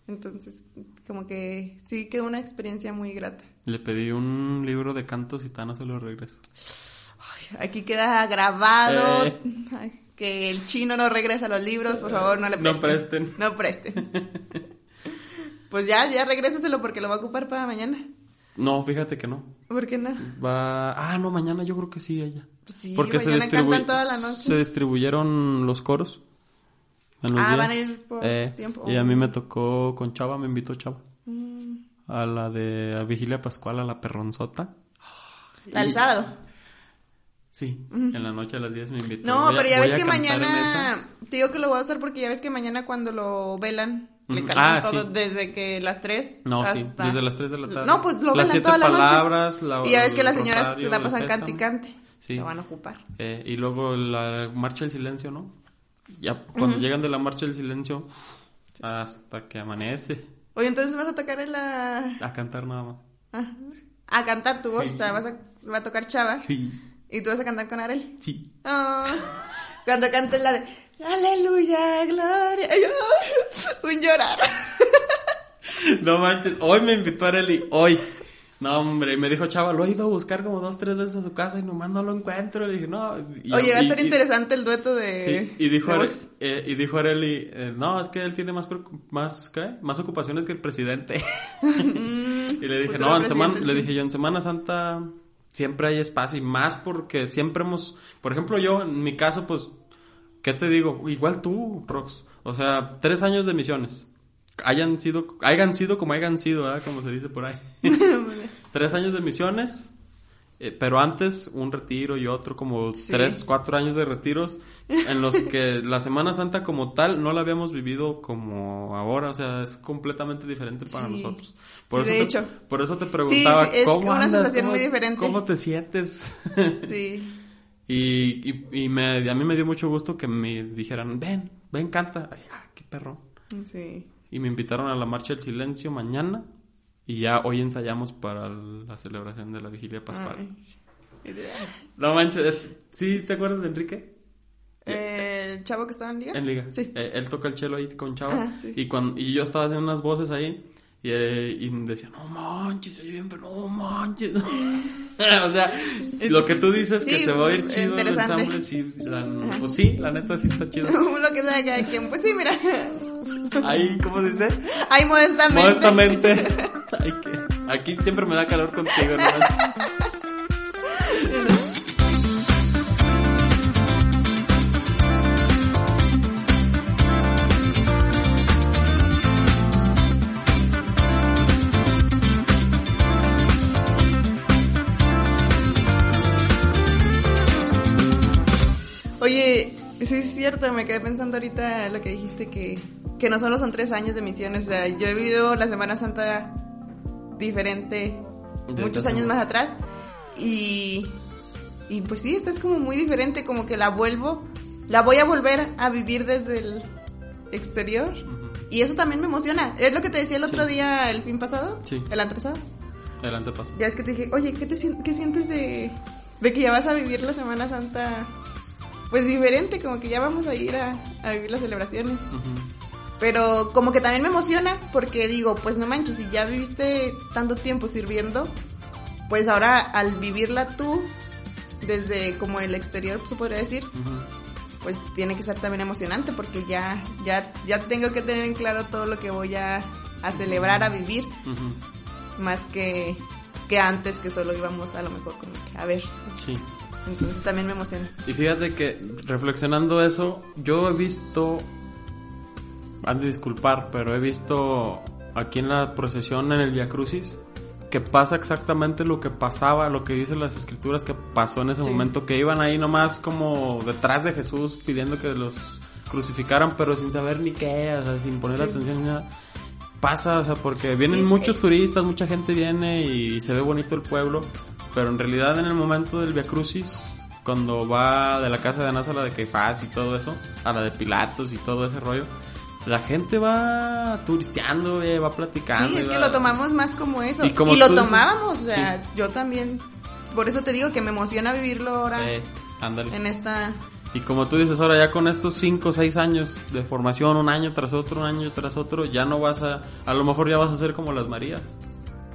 [0.07, 0.63] Entonces,
[1.05, 3.43] como que sí quedó una experiencia muy grata.
[3.65, 6.37] Le pedí un libro de cantos y Tana se lo regreso.
[7.19, 9.37] Ay, aquí queda grabado Eh.
[9.79, 12.81] ay, que el chino no regresa a los libros, por favor, no le No presten.
[12.81, 13.33] presten.
[13.37, 14.09] No presten.
[15.69, 18.03] pues ya, ya regrésaselo porque lo va a ocupar para mañana.
[18.57, 19.43] No, fíjate que no.
[19.67, 20.09] ¿Por qué no?
[20.43, 20.93] Va...
[21.13, 22.47] Ah, no, mañana yo creo que sí ella.
[22.69, 24.35] Pues sí, Porque se, mañana distribu- toda la noche.
[24.43, 26.21] se distribuyeron los coros.
[27.23, 27.57] Ah, días.
[27.57, 28.83] van a ir por Eh, tiempo.
[28.87, 30.97] Y a mí me tocó con Chava, me invitó Chava.
[31.25, 31.77] Mm,
[32.07, 34.69] A la de a Vigilia Pascual, a la perronzota.
[35.71, 36.25] La del sábado.
[37.49, 39.25] Sí, en la noche a las 10 me invitó.
[39.27, 42.21] No, a- pero ya ves que mañana, te digo que lo voy a usar porque
[42.21, 45.09] ya ves que mañana cuando lo velan, le cantan Ah, todo sí.
[45.11, 47.05] desde que las 3 No, sí, hasta...
[47.05, 47.87] desde las 3 de la tarde.
[47.87, 49.65] No, pues lo Las velan siete toda la palabras, noche.
[49.81, 51.95] la- y ya ves que las señoras se la pasan cante y cante.
[52.19, 52.35] Sí.
[52.35, 52.95] Lo van a ocupar.
[53.17, 55.51] Eh, y luego la marcha del silencio, ¿no?
[56.19, 58.07] Ya cuando llegan de la marcha del silencio
[58.81, 62.17] hasta que amanece Oye, entonces vas a tocar en la...
[62.19, 62.95] a cantar nada más.
[63.31, 63.53] Ajá.
[64.07, 64.91] A cantar tu voz, Sí.
[64.95, 65.37] o sea, vas a,
[65.71, 66.39] va a tocar Chava.
[66.39, 66.71] Sí,
[67.09, 68.15] Y tú vas a cantar con Arel.
[68.19, 68.51] sí.
[68.63, 69.07] Ah,
[69.85, 70.63] cuando cantes la de
[71.05, 72.67] Aleluya, gloria.
[72.69, 74.39] Ah, un llorar.
[76.01, 77.97] No manches, hoy me invitó Areli, hoy.
[78.61, 81.15] No, hombre, y me dijo, chava, lo he ido a buscar como dos, tres veces
[81.15, 82.67] a su casa y nomás no lo encuentro.
[82.67, 83.17] Le dije, no.
[83.41, 85.47] y- Oye, va a y- interesante el dueto de.
[85.47, 86.05] Sí, y dijo, Are-
[86.41, 88.67] eh, y dijo Areli, eh, no, es que él tiene más,
[89.11, 89.75] más, ¿qué?
[89.81, 91.23] Más ocupaciones que el presidente.
[91.63, 95.03] y le dije, futuro no, en semana, le dije yo, en Semana Santa
[95.53, 99.69] siempre hay espacio y más porque siempre hemos, por ejemplo, yo, en mi caso, pues,
[100.41, 101.07] ¿qué te digo?
[101.09, 102.23] Igual tú, Rox.
[102.43, 104.05] O sea, tres años de misiones.
[104.65, 106.81] Hayan sido, hayan sido como hayan sido, ¿verdad?
[106.83, 107.55] Como se dice por ahí.
[108.71, 109.91] tres años de misiones,
[110.59, 113.11] eh, pero antes un retiro y otro, como Sí.
[113.11, 114.57] tres, cuatro años de retiros,
[114.89, 119.33] en los que la Semana Santa como tal no la habíamos vivido como ahora, o
[119.33, 121.13] sea, es completamente diferente para Sí.
[121.13, 121.55] nosotros.
[121.89, 122.45] Sí, de te, hecho.
[122.67, 124.31] Por eso te preguntaba, es ¿cómo una andas?
[124.31, 125.17] sensación ¿Cómo- muy diferente.
[125.19, 126.35] ¿Cómo te sientes?
[126.87, 127.23] Sí.
[127.87, 131.87] y y, y me, a mí me dio mucho gusto que me dijeran, ven, ven,
[131.87, 132.29] canta.
[132.31, 133.17] Ay, ah, qué perro.
[133.71, 134.03] Sí.
[134.31, 136.45] Y me invitaron a la Marcha del Silencio mañana.
[137.05, 140.35] Y ya hoy ensayamos para la celebración de la Vigilia Pascual.
[140.39, 141.35] Ay.
[141.97, 144.15] No manches, es- ¿sí te acuerdas de Enrique?
[144.85, 146.33] Eh, ¿El chavo que estaba en liga?
[146.33, 146.67] En Liga.
[146.71, 146.91] Sí.
[146.95, 148.15] Eh, él toca el chelo ahí con.
[148.21, 148.73] Ajá, sí.
[148.75, 150.65] y, cuando, y yo estaba haciendo unas voces ahí.
[151.01, 154.31] Y, eh, y decía, no manches, se oye bien, pero no manches.
[154.35, 155.71] o sea,
[156.29, 158.85] lo que tú dices que Sí, se va a ir es chido el ensamble, sí,
[158.97, 159.25] la-
[159.59, 160.89] pues sí, la neta sí está chido.
[161.19, 162.09] Lo que sea cada quien.
[162.09, 162.51] Pues sí, mira.
[163.63, 164.47] Ahí, ¿cómo se dice?
[164.89, 165.61] Ay, modestamente.
[165.69, 166.47] Modestamente.
[166.99, 169.45] Ay, que- aquí siempre me da calor contigo, hermano.
[190.23, 192.79] Sí es cierto, me quedé pensando ahorita lo que dijiste que,
[193.17, 195.95] que no solo son tres años de misiones, o sea, yo he vivido la Semana
[195.95, 196.53] Santa
[197.37, 198.17] diferente
[198.67, 199.69] Desde muchos años más atrás
[200.37, 201.05] y,
[201.89, 204.43] y pues sí, esta es como muy diferente, como que la vuelvo,
[204.87, 206.83] la voy a volver a vivir desde el
[207.51, 208.13] exterior
[208.71, 209.73] y eso también me emociona.
[209.79, 210.73] Es lo que te decía el otro Sí.
[210.73, 212.03] día, el fin pasado, Sí.
[212.11, 212.55] el antepasado.
[213.23, 213.73] El antepaso.
[213.77, 215.91] Ya es que te dije, oye, ¿qué, te, qué sientes de,
[216.39, 218.25] de que ya vas a vivir la Semana Santa?
[219.09, 222.19] Pues diferente, como que ya vamos a ir a, a vivir las celebraciones.
[223.19, 227.55] Pero como que también me emociona porque digo, pues no manches, si ya viviste tanto
[227.55, 228.47] tiempo sirviendo,
[229.29, 231.01] pues ahora al vivirla tú,
[231.85, 233.83] desde como el exterior, se podría decir,
[234.83, 238.85] pues tiene que ser también emocionante porque ya, ya, ya tengo que tener en claro
[238.85, 239.83] todo lo que voy a,
[240.21, 241.25] a celebrar, a vivir,
[242.37, 243.17] más que,
[243.67, 246.03] que antes que solo íbamos a lo mejor como que a ver.
[246.45, 246.57] Sí.
[247.09, 248.09] Entonces también me emociona.
[248.27, 251.59] Y fíjate que reflexionando eso, yo he visto,
[253.03, 255.01] han de disculpar, pero he visto
[255.35, 257.37] aquí en la procesión en el Via Crucis
[257.89, 261.83] que pasa exactamente lo que pasaba, lo que dicen las escrituras que pasó en ese
[261.83, 261.89] Sí.
[261.89, 265.55] momento, que iban ahí nomás como detrás de Jesús pidiendo que los
[266.11, 268.63] crucificaran, pero sin saber ni qué, o sea, sin poner Sí.
[268.63, 269.27] atención ni nada.
[270.01, 273.59] Pasa, o sea, porque vienen Sí, muchos es- turistas, mucha gente viene y se ve
[273.61, 274.43] bonito el pueblo,
[274.93, 278.89] pero en realidad en el momento del Via Crucis, cuando va de la casa de
[278.89, 281.99] Anás a la de Caifás y todo eso, a la de Pilatos y todo ese
[281.99, 282.25] rollo,
[282.85, 285.89] la gente va turisteando, eh, va platicando.
[285.89, 287.43] Sí, y es que va- lo tomamos más como eso.
[287.45, 289.79] Y Y, como lo tú dices- tomábamos, o sea, yo también.
[290.35, 292.43] Por eso te digo que me emociona vivirlo ahora Eh,
[292.81, 293.15] ándale.
[293.15, 293.73] en esta...
[294.13, 297.47] Y como tú dices ahora, ya con estos 5 o 6 años de formación, un
[297.49, 300.57] año tras otro, un año tras otro, ya no vas a, a lo mejor ya
[300.57, 301.61] vas a ser como las Marías,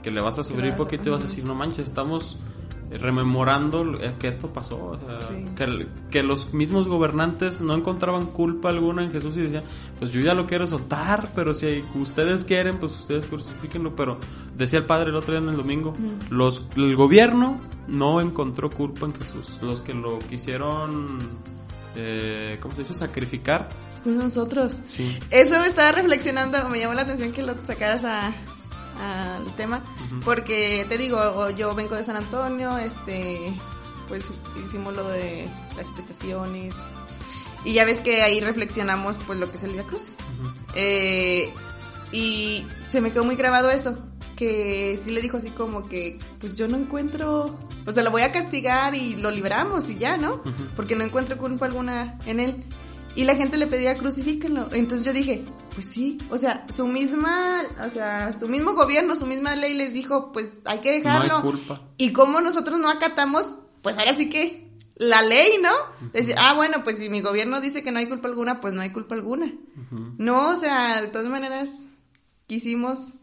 [0.05, 0.77] que le vas a subir Claro.
[0.77, 2.37] poquito y vas a decir, no manches, estamos
[2.91, 5.45] rememorando lo- eh, que esto pasó, o sea, Sí.
[6.11, 9.65] que, los mismos gobernantes no encontraban culpa alguna en Jesús y decían,
[9.99, 14.19] pues yo ya lo quiero soltar, pero si ustedes quieren, pues ustedes crucifíquenlo, pero
[14.57, 15.95] decía el padre el otro día en el domingo,
[16.31, 21.19] los, el gobierno no encontró culpa en Jesús, los que lo quisieron,
[21.97, 22.95] eh, ¿cómo se dice?
[22.95, 23.69] Sacrificar.
[24.05, 24.79] Pues nosotros.
[24.87, 25.19] Sí.
[25.31, 28.33] Eso estaba reflexionando, me llamó la atención que lo sacaras a
[29.01, 29.83] al tema,
[30.25, 33.55] porque te digo, yo vengo de San Antonio, este,
[34.09, 34.31] pues
[34.65, 36.75] hicimos lo de las estaciones,
[37.65, 40.17] y ya ves que ahí reflexionamos pues lo que es el Via Cruz.
[40.75, 41.53] Eh,
[42.13, 43.99] y se me quedó muy grabado eso,
[44.37, 48.23] que sí le dijo así como que, pues yo no encuentro, o sea, lo voy
[48.23, 50.43] a castigar y lo libramos y ya, ¿no?
[50.77, 52.65] Porque no encuentro culpa alguna en él.
[53.17, 54.69] Y la gente le pedía crucifíquenlo.
[54.73, 59.27] Entonces yo dije, pues sí, o sea, su misma, o sea, su mismo gobierno, su
[59.27, 61.29] misma ley les dijo, pues hay que dejarlo.
[61.29, 61.81] No hay culpa.
[61.97, 63.49] Y como nosotros no acatamos,
[63.83, 64.65] pues ahora sí que
[64.97, 65.71] la ley, ¿no?
[66.13, 68.81] Decir, ah, bueno, pues si mi gobierno dice que no hay culpa alguna, pues no
[68.81, 69.53] hay culpa alguna.
[70.19, 71.71] No, o sea, de todas maneras,
[72.47, 73.15] quisimos,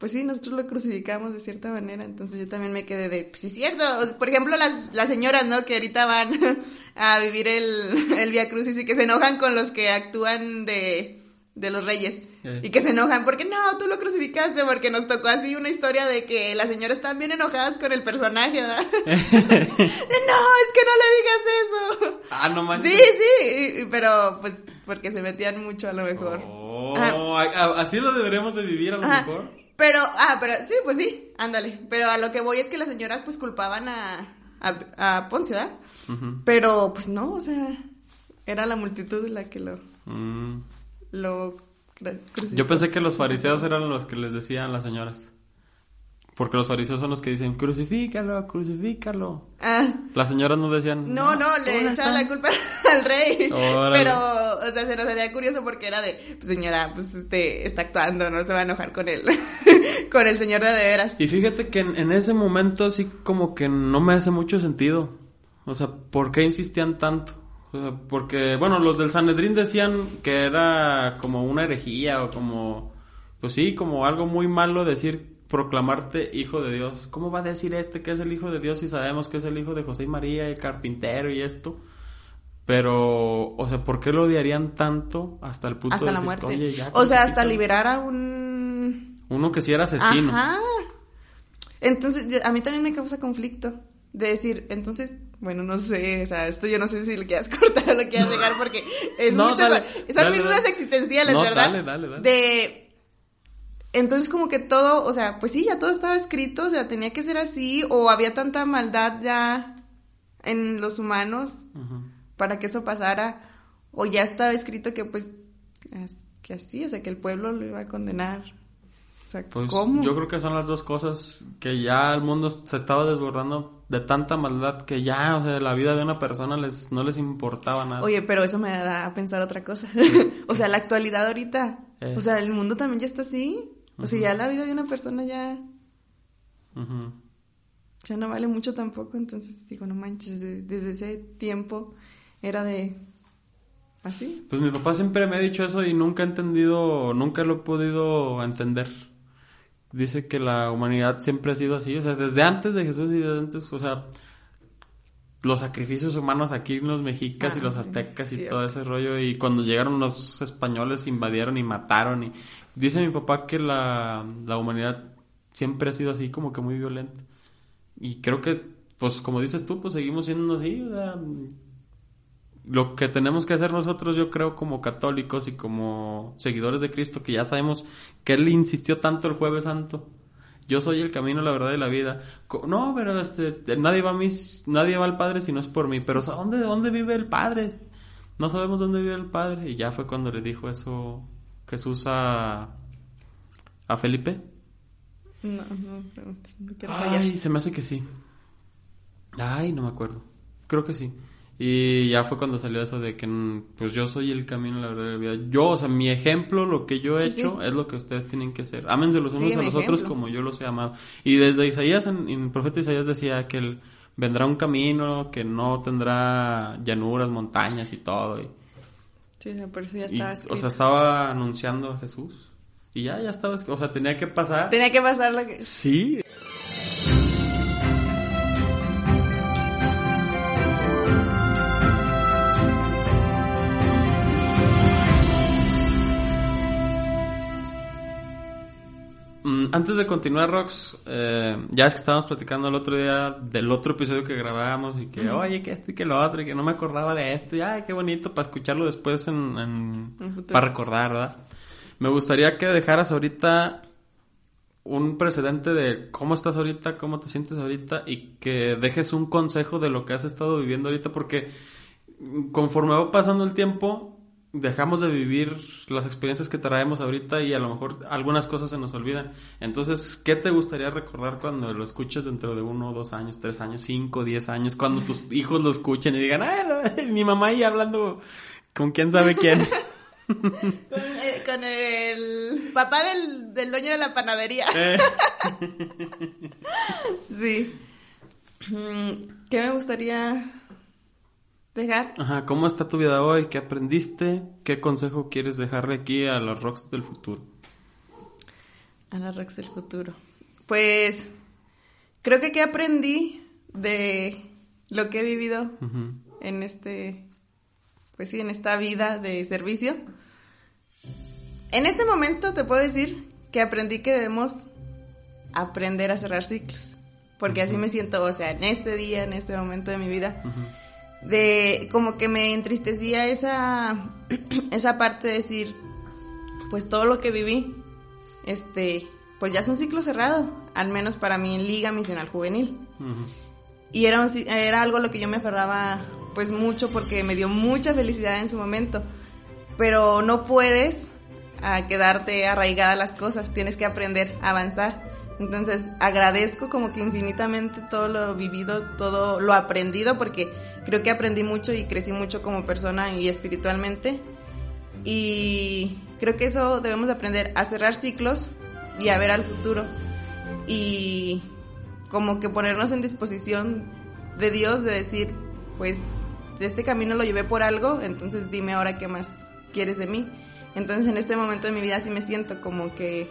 [0.00, 3.40] pues sí, nosotros lo crucificamos de cierta manera, entonces yo también me quedé de, pues
[3.42, 3.84] sí es cierto,
[4.18, 5.64] por ejemplo, las, las señoras, ¿no?
[5.64, 6.32] Que ahorita van
[6.96, 11.22] a vivir el, el Via Crucis y que se enojan con los que actúan de,
[11.54, 12.22] de los reyes.
[12.44, 12.60] Eh.
[12.62, 16.06] Y que se enojan porque no, tú lo crucificaste, porque nos tocó así una historia
[16.06, 18.86] de que las señoras están bien enojadas con el personaje, ¿verdad?
[19.04, 22.20] No, es que no le digas eso.
[22.30, 22.90] Ah, no manches.
[22.92, 23.02] Sí,
[23.40, 24.54] sí, pero pues
[24.86, 26.40] porque se metían mucho a lo mejor.
[26.46, 27.10] Oh, Ajá.
[27.12, 29.20] a- a- así lo deberíamos de vivir a lo Ajá.
[29.26, 29.59] mejor.
[29.80, 31.80] Pero, ah, pero sí, pues sí, ándale.
[31.88, 35.56] Pero a lo que voy es que las señoras pues culpaban a, a, a Poncio.
[36.44, 37.76] Pero pues no, o sea,
[38.46, 40.62] era la multitud la que lo, Mm.
[41.12, 41.56] lo
[41.98, 42.56] cru- crucificó.
[42.56, 45.24] Yo pensé que los fariseos eran los que les decían las señoras.
[46.40, 49.42] Porque los fariseos son los que dicen, crucifícalo, crucifícalo.
[49.60, 51.14] Ah, Las señoras no decían...
[51.14, 52.32] no, no, le ¿dónde echaban la está?".
[52.34, 52.48] culpa
[52.94, 53.50] al rey.
[53.52, 53.98] Órale.
[53.98, 57.82] Pero, o sea, se nos haría curioso porque era de, pues señora, pues este, está
[57.82, 59.20] actuando, no se va a enojar con él,
[60.10, 61.16] con el señor de de veras.
[61.18, 65.18] Y fíjate que en, en ese momento sí como que no me hace mucho sentido.
[65.66, 67.34] O sea, ¿por qué insistían tanto?
[67.72, 72.94] O sea, porque, bueno, los del Sanedrín decían que era como una herejía o como,
[73.42, 77.08] pues sí, como algo muy malo decir, proclamarte hijo de Dios.
[77.10, 79.44] ¿Cómo va a decir este que es el hijo de Dios si sabemos que es
[79.44, 81.78] el hijo de José y María, el carpintero y esto?
[82.66, 86.24] Pero, o sea, ¿por qué lo odiarían tanto hasta el punto Hasta de la decir,
[86.26, 86.46] muerte.
[86.46, 87.50] "Oye, ya, o sea, hasta crucifícalo"?
[87.50, 90.30] liberar a un Uno que sí era asesino.
[90.32, 90.56] Ajá.
[91.80, 93.72] Entonces, a mí también me causa conflicto
[94.12, 97.48] de decir, entonces, bueno, no sé, o sea, esto yo no sé si lo quieras
[97.58, 98.84] cortar o lo quieras dejar porque
[99.18, 100.68] es No, mucho, dale, son dale, mis dudas dale.
[100.68, 101.66] existenciales, No, ¿verdad?
[101.72, 102.22] dale, dale, dale.
[102.22, 102.89] De
[103.92, 107.12] entonces como que todo, o sea, pues sí, ya todo estaba escrito, o sea, tenía
[107.12, 109.76] que ser así o había tanta maldad ya
[110.42, 111.64] en los humanos
[112.36, 113.42] para que eso pasara
[113.92, 115.30] o ya estaba escrito que pues
[116.42, 118.42] que así, o sea, que el pueblo lo iba a condenar.
[119.26, 120.02] O sea, Pues ¿cómo?
[120.02, 124.00] yo creo que son las dos cosas que ya el mundo se estaba desbordando de
[124.00, 127.84] tanta maldad que ya, o sea, la vida de una persona les no les importaba
[127.84, 128.02] nada.
[128.02, 129.88] Oye, pero eso me da a pensar otra cosa.
[130.48, 131.78] o sea, la actualidad ahorita.
[132.00, 132.14] Eh.
[132.16, 133.70] O sea, el mundo también ya está así.
[134.02, 135.58] O sea, ya la vida de una persona ya,
[136.76, 137.12] Ujú.
[138.04, 139.16] ya no vale mucho tampoco.
[139.16, 141.94] Entonces digo, no manches, de- desde ese tiempo
[142.42, 142.96] era de
[144.02, 144.46] así.
[144.48, 147.58] Pues mi papá siempre me ha dicho eso y nunca he entendido, nunca lo he
[147.58, 148.88] podido entender.
[149.92, 153.18] Dice que la humanidad siempre ha sido así, o sea, desde antes de Jesús y
[153.18, 154.06] desde antes, o sea,
[155.42, 159.18] los sacrificios humanos aquí en los mexicas y los sí, aztecas y todo ese rollo
[159.18, 162.32] y cuando llegaron los españoles invadieron y mataron y
[162.74, 165.12] dice mi papá que la, la humanidad
[165.52, 167.20] siempre ha sido así como que muy violenta
[167.98, 168.62] y creo que
[168.98, 170.88] pues como dices tú pues seguimos siendo así
[172.64, 177.22] lo que tenemos que hacer nosotros yo creo como católicos y como seguidores de Cristo
[177.22, 177.84] que ya sabemos
[178.24, 180.08] que él insistió tanto el jueves santo
[180.70, 182.22] yo soy el camino, la verdad y la vida.
[182.68, 185.98] No, pero este, nadie va mis, nadie va al Padre si no es por mí.
[185.98, 187.72] Pero ¿dónde, dónde vive el Padre?
[188.38, 189.68] No sabemos dónde vive el Padre.
[189.68, 191.24] Y ya fue cuando le dijo eso
[191.70, 192.68] Jesús a,
[193.88, 194.40] a Felipe.
[195.42, 197.20] No, no preguntes, no quiero fallar.
[197.22, 198.02] Ay, se me hace que sí.
[199.38, 200.22] Ay, no me acuerdo.
[200.66, 201.12] Creo que sí.
[201.62, 204.88] Y ya fue cuando salió eso de que, mm, pues yo soy el camino, la
[204.88, 205.34] verdad la vida.
[205.50, 207.66] Yo, o sea, mi ejemplo, lo que yo he Sí, hecho, sí.
[207.66, 208.86] es lo que ustedes tienen que hacer.
[208.88, 210.94] Ámense los Sí, unos a los otros como yo los he amado.
[211.22, 213.80] Y desde Isaías, en, en el profeta Isaías decía que él
[214.16, 218.40] vendrá un camino que no tendrá llanuras, montañas y todo.
[218.40, 218.48] Y,
[219.40, 222.50] Sí, por eso ya y, estaba o sea, estaba anunciando a Jesús.
[222.92, 224.68] Y ya, ya estaba, o sea, tenía que pasar.
[224.68, 225.60] Tenía que pasar lo que...
[225.60, 226.20] Sí.
[239.72, 243.92] Antes de continuar, Rox, eh, ya es que estábamos platicando el otro día del otro
[243.92, 246.62] episodio que grabábamos y que, oye, que esto y que lo otro, y que no
[246.62, 250.16] me acordaba de esto, y ay, qué bonito para escucharlo después en, en-
[250.52, 251.36] para recordar, ¿verdad?
[251.98, 253.82] Me gustaría que dejaras ahorita
[254.82, 259.78] un precedente de cómo estás ahorita, cómo te sientes ahorita y que dejes un consejo
[259.78, 261.50] de lo que has estado viviendo ahorita porque
[262.52, 264.19] conforme va pasando el tiempo
[264.52, 265.56] dejamos de vivir
[265.88, 269.32] las experiencias que traemos ahorita y a lo mejor algunas cosas se nos olvidan.
[269.60, 273.82] Entonces, ¿qué te gustaría recordar cuando lo escuches dentro de uno, dos años, tres años,
[273.82, 277.62] cinco, diez años, cuando tus hijos lo escuchen y digan, ay, no, mi mamá ahí
[277.62, 278.20] hablando
[278.74, 279.66] con quién sabe quién?
[280.30, 280.52] Con,
[280.94, 284.64] eh, con el papá del, del dueño de la panadería.
[284.72, 284.96] Eh.
[287.36, 287.74] Sí.
[288.68, 290.59] Mm, ¿Qué me gustaría
[291.74, 292.14] dejar?
[292.18, 293.46] Ajá, ¿cómo está tu vida hoy?
[293.46, 294.42] ¿Qué aprendiste?
[294.64, 297.42] ¿Qué consejo quieres dejarle aquí a los rocks del futuro?
[299.10, 300.14] A la Rox del futuro.
[300.66, 301.28] Pues
[302.22, 304.40] creo que qué aprendí de
[304.88, 305.70] lo que he vivido
[306.40, 307.24] en este,
[308.16, 309.96] pues sí, en esta vida de servicio.
[311.72, 314.62] En este momento te puedo decir que aprendí que debemos
[315.52, 316.96] aprender a cerrar ciclos.
[317.38, 320.42] Porque así me siento, o sea, en este día, en este momento de mi vida,
[320.44, 320.60] Ujú.
[321.22, 324.10] De como que me entristecía esa,
[324.70, 325.76] esa parte de decir,
[326.70, 327.76] pues todo lo que viví,
[328.46, 329.06] este,
[329.38, 332.78] pues ya es un ciclo cerrado, al menos para mí en Liga Misional Juvenil.
[333.92, 336.00] Y era, un era algo a lo que yo me aferraba
[336.34, 339.02] pues mucho porque me dio mucha felicidad en su momento.
[339.76, 341.08] Pero no puedes
[341.62, 345.09] a quedarte arraigada a las cosas, tienes que aprender a avanzar.
[345.40, 350.52] Entonces agradezco como que infinitamente todo lo vivido, todo lo aprendido, porque
[350.84, 354.20] creo que aprendí mucho y crecí mucho como persona y espiritualmente.
[355.02, 358.48] Y creo que eso debemos de aprender a cerrar ciclos
[358.98, 359.86] y a ver al futuro.
[360.66, 361.42] Y
[362.10, 363.84] como que ponernos en disposición
[364.38, 365.30] de Dios de decir,
[365.78, 366.02] pues
[366.60, 369.30] este camino lo llevé por algo, entonces dime ahora qué más
[369.72, 370.28] quieres de mí.
[370.74, 373.26] Entonces en este momento de mi vida sí me siento como que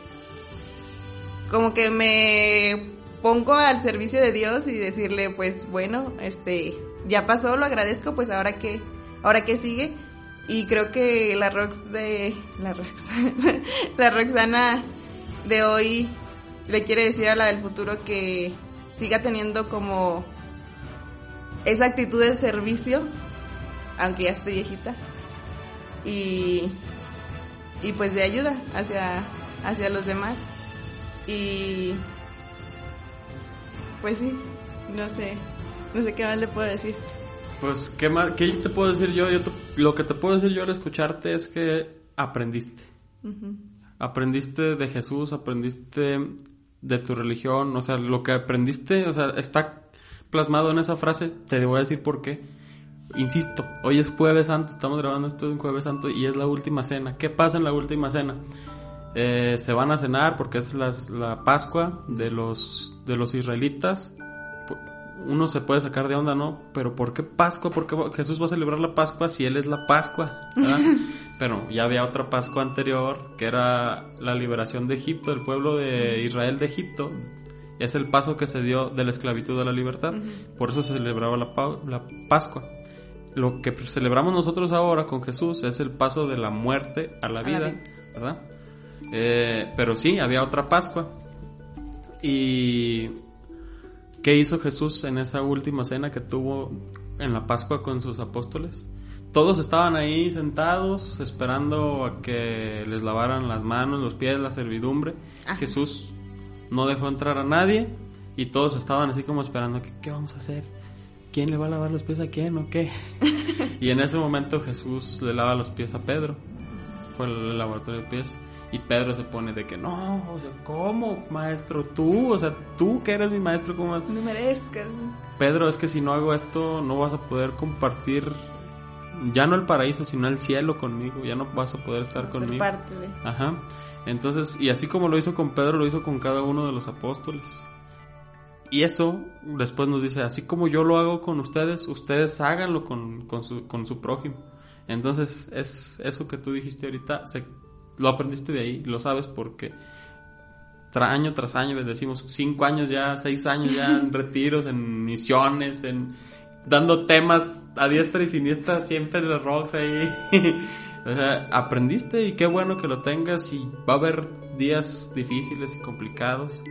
[1.50, 2.90] como que me
[3.22, 6.76] pongo al servicio de Dios y decirle, pues bueno, este
[7.08, 8.82] ya pasó, lo agradezco, pues ahora que
[9.24, 9.94] ahora que sigue
[10.48, 13.10] y creo que la Rox de la Rox
[13.98, 14.82] la Roxana
[15.46, 16.08] de hoy
[16.68, 18.52] le quiere decir a la del futuro que
[18.94, 20.24] siga teniendo como
[21.66, 23.02] esa actitud de servicio,
[23.98, 24.96] aunque ya esté viejita,
[26.06, 26.72] y,
[27.82, 29.24] y pues de ayuda hacia,
[29.66, 30.36] hacia los demás.
[31.30, 31.94] Y
[34.02, 34.34] pues sí,
[34.96, 35.34] no sé,
[35.94, 36.96] no sé qué más le puedo decir.
[37.62, 39.30] Pues, ¿qué, más, ¿qué te puedo decir yo?
[39.30, 42.84] yo te- lo que te puedo decir yo al escucharte es que aprendiste.
[44.00, 46.20] Aprendiste de Jesús, aprendiste
[46.82, 49.84] de tu religión, o sea, lo que aprendiste, o sea, está
[50.30, 52.42] plasmado en esa frase, te voy a decir por qué.
[53.18, 56.84] Insisto, hoy es jueves santo, estamos grabando esto en jueves santo y es la última
[56.86, 57.18] cena.
[57.18, 58.36] ¿Qué pasa en la última cena?
[59.16, 64.14] Eh, se van a cenar porque es las- la Pascua de los, de los israelitas.
[65.26, 66.60] Uno se puede sacar de onda, ¿no?
[66.74, 67.72] Pero ¿por qué Pascua?
[67.72, 70.32] ¿Por qué Jesús va a celebrar la Pascua si Él es la Pascua?
[70.56, 70.80] ¿verdad?
[71.40, 76.22] Pero ya había otra Pascua anterior, que era la liberación de Egipto, del pueblo de
[76.24, 77.12] Israel de Egipto.
[77.80, 80.14] Es el paso que se dio de la esclavitud a la libertad.
[80.58, 81.50] Por eso se celebraba la,
[81.88, 82.64] la Pascua.
[83.36, 87.42] Lo que celebramos nosotros ahora con Jesús es el paso de la muerte a la
[87.42, 87.68] vida.
[88.14, 88.42] ¿verdad?
[89.12, 91.10] Eh, pero sí, había otra Pascua.
[92.22, 93.10] Y
[94.24, 96.72] ¿qué hizo Jesús en esa última cena que tuvo
[97.18, 98.88] en la Pascua con sus apóstoles?
[99.32, 105.14] Todos estaban ahí sentados esperando a que les lavaran las manos, los pies, la servidumbre.
[105.46, 105.56] Ajá.
[105.58, 106.12] Jesús
[106.72, 107.88] no dejó entrar a nadie
[108.36, 110.64] y todos estaban así como esperando, ¿qué, qué vamos a hacer?
[111.32, 112.92] ¿Quién le va a lavar los pies a quién o qué?
[113.80, 116.36] y en ese momento Jesús le lava los pies a Pedro,
[117.18, 118.38] fue el lavatorio de pies.
[118.72, 121.84] Y Pedro se pone de que no, o sea, ¿cómo, maestro?
[121.84, 123.98] Tú, o sea, tú que eres mi maestro, ¿cómo?
[123.98, 124.88] No merezcas.
[125.40, 128.32] Pedro, es que si no hago esto, no vas a poder compartir
[129.34, 131.24] ya no el paraíso, sino el cielo conmigo.
[131.24, 132.60] Ya no vas a poder estar conmigo.
[132.60, 133.08] parte de.
[133.24, 133.62] Ajá.
[134.06, 136.88] Entonces, y así como lo hizo con Pedro, lo hizo con cada uno de los
[136.88, 137.48] apóstoles.
[138.72, 143.26] Y eso después nos dice, así como yo lo hago con ustedes, ustedes háganlo con,
[143.26, 144.36] con, su, con su prójimo.
[144.88, 147.46] Entonces, es eso que tú dijiste ahorita, se,
[148.00, 149.74] lo aprendiste de ahí, lo sabes porque
[150.94, 155.84] tra- año tras año, decimos cinco años ya, seis años ya en retiros, en misiones,
[155.84, 156.16] en
[156.66, 160.10] dando temas a diestra y siniestra, siempre los rocks ahí.
[161.06, 164.28] o sea, aprendiste y qué bueno que lo tengas y va a haber
[164.58, 166.62] días difíciles y complicados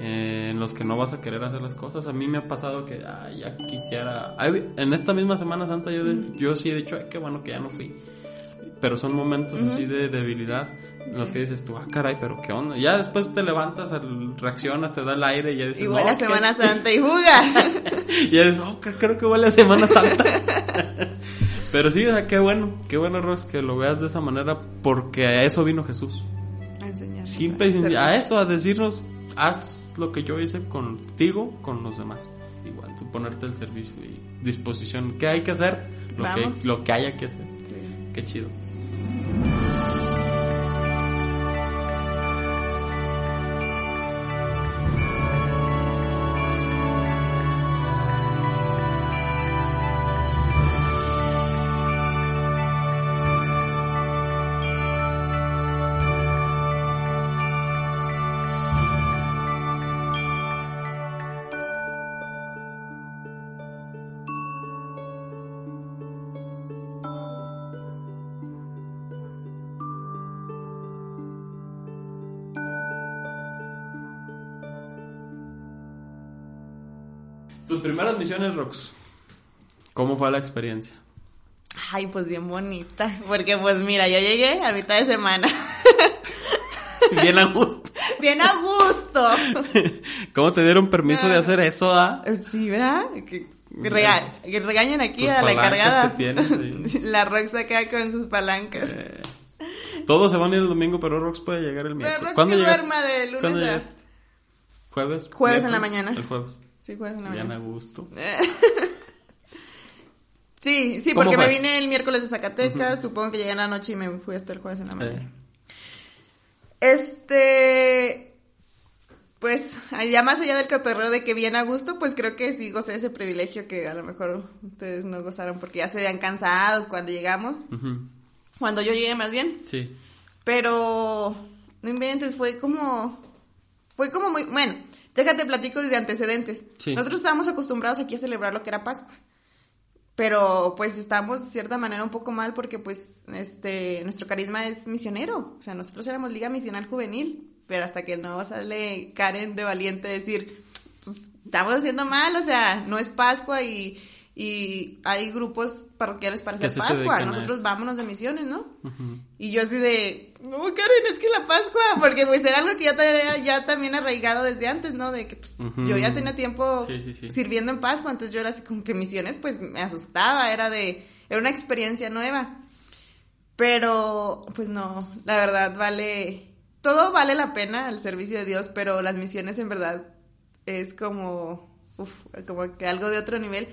[0.00, 2.06] eh, en los que no vas a querer hacer las cosas.
[2.08, 4.36] A mí me ha pasado que ay, ya quisiera...
[4.76, 7.52] en esta misma Semana Santa yo, de- yo sí he dicho, ay, qué bueno que
[7.52, 7.94] ya no fui.
[8.80, 10.68] Pero son momentos así de debilidad
[11.04, 12.76] en los que dices tú, ah, caray, pero qué onda.
[12.76, 13.90] Ya después te levantas,
[14.38, 16.60] reaccionas, te da el aire y ya dices, a "No, qué Semana chi-".
[16.62, 17.44] Santa y juga.
[18.08, 20.24] Y ya dices, oh, cre- creo que huele a Semana Santa.
[21.72, 24.60] pero sí, o sea, qué bueno, qué bueno, Ros, que lo veas de esa manera,
[24.82, 26.24] porque a eso vino Jesús.
[26.82, 29.04] a enseñarnos Simple y a a eso, a decirnos,
[29.36, 32.28] haz lo que yo hice contigo, con los demás.
[32.66, 35.16] Igual, tú ponerte al servicio y disposición.
[35.18, 35.88] ¿Qué hay que hacer?
[36.16, 37.46] Lo, que, lo que haya que hacer.
[37.66, 37.74] Sí.
[38.12, 38.48] Qué chido.
[78.18, 78.92] Misiones, Rox.
[79.94, 80.94] ¿Cómo fue la experiencia?
[81.92, 83.18] Ay, pues bien bonita.
[83.26, 85.48] Porque pues mira, yo llegué a mitad de semana.
[87.22, 87.90] Bien a gusto.
[88.20, 89.26] bien a gusto.
[90.34, 92.22] ¿Cómo te dieron permiso de hacer eso, ah?
[92.50, 93.06] Sí, ¿verdad?
[93.26, 93.46] Que,
[93.84, 96.10] rega- que regañen aquí Tus a la encargada.
[96.10, 96.98] que tienes, sí.
[97.04, 98.90] La Rox acá con sus palancas.
[98.92, 99.22] Eh,
[100.06, 102.20] todos se van a ir el domingo, pero Rox puede llegar el Pero miércoles.
[102.22, 103.80] Rox ¿Cuándo que duerma de lunes ¿Cuándo a-?
[104.90, 105.30] ¿Jueves?
[105.32, 106.10] Jueves en la mañana.
[106.10, 106.58] El jueves.
[106.88, 107.64] Sí, jueves en la Bien a mañana.
[107.70, 108.08] gusto.
[110.60, 111.46] Sí, sí, ¿Cómo porque fue?
[111.46, 114.34] me vine el miércoles de Zacatecas, supongo que llegué en la noche y me fui
[114.34, 115.20] hasta el jueves en la mañana.
[115.20, 115.28] Eh,
[116.80, 118.34] Este,
[119.38, 119.78] pues,
[120.10, 122.90] ya más allá del cotorreo de que bien a gusto, pues creo que sí gocé
[122.92, 126.86] de ese privilegio que a lo mejor ustedes no gozaron porque ya se veían cansados
[126.88, 127.58] cuando llegamos,
[128.58, 129.94] cuando yo llegué más bien, Sí.
[130.42, 131.36] pero
[131.82, 133.22] no inventes, fue como,
[133.94, 134.74] fue como muy, bueno,
[135.18, 136.62] déjate platico desde antecedentes.
[136.78, 136.94] Sí.
[136.94, 139.12] Nosotros estábamos acostumbrados aquí a celebrar lo que era Pascua.
[140.14, 144.86] Pero pues estamos de cierta manera un poco mal porque pues este nuestro carisma es
[144.86, 145.56] misionero.
[145.58, 150.08] O sea, nosotros éramos Liga Misional Juvenil, pero hasta que no sale Karen de valiente
[150.08, 150.62] decir,
[151.04, 154.00] pues estamos haciendo mal, o sea, no es Pascua y,
[154.40, 157.24] y hay grupos parroquiales para hacer Pascua.
[157.24, 158.68] Nosotros vámonos de misiones, ¿no?
[159.36, 162.84] Y yo así de, no, Karen, es que la Pascua, porque pues era algo que
[162.84, 165.10] yo tenía ya también arraigado desde antes, ¿no?
[165.10, 167.32] De que pues yo ya tenía tiempo Sí, sí, sí.
[167.32, 171.04] sirviendo en Pascua, entonces yo era así como que misiones pues me asustaba, era de,
[171.28, 172.60] era una experiencia nueva.
[173.56, 179.02] Pero pues no, la verdad vale, todo vale la pena al servicio de Dios, pero
[179.02, 180.04] las misiones en verdad
[180.64, 182.12] es como, uf,
[182.46, 183.66] como que algo de otro nivel,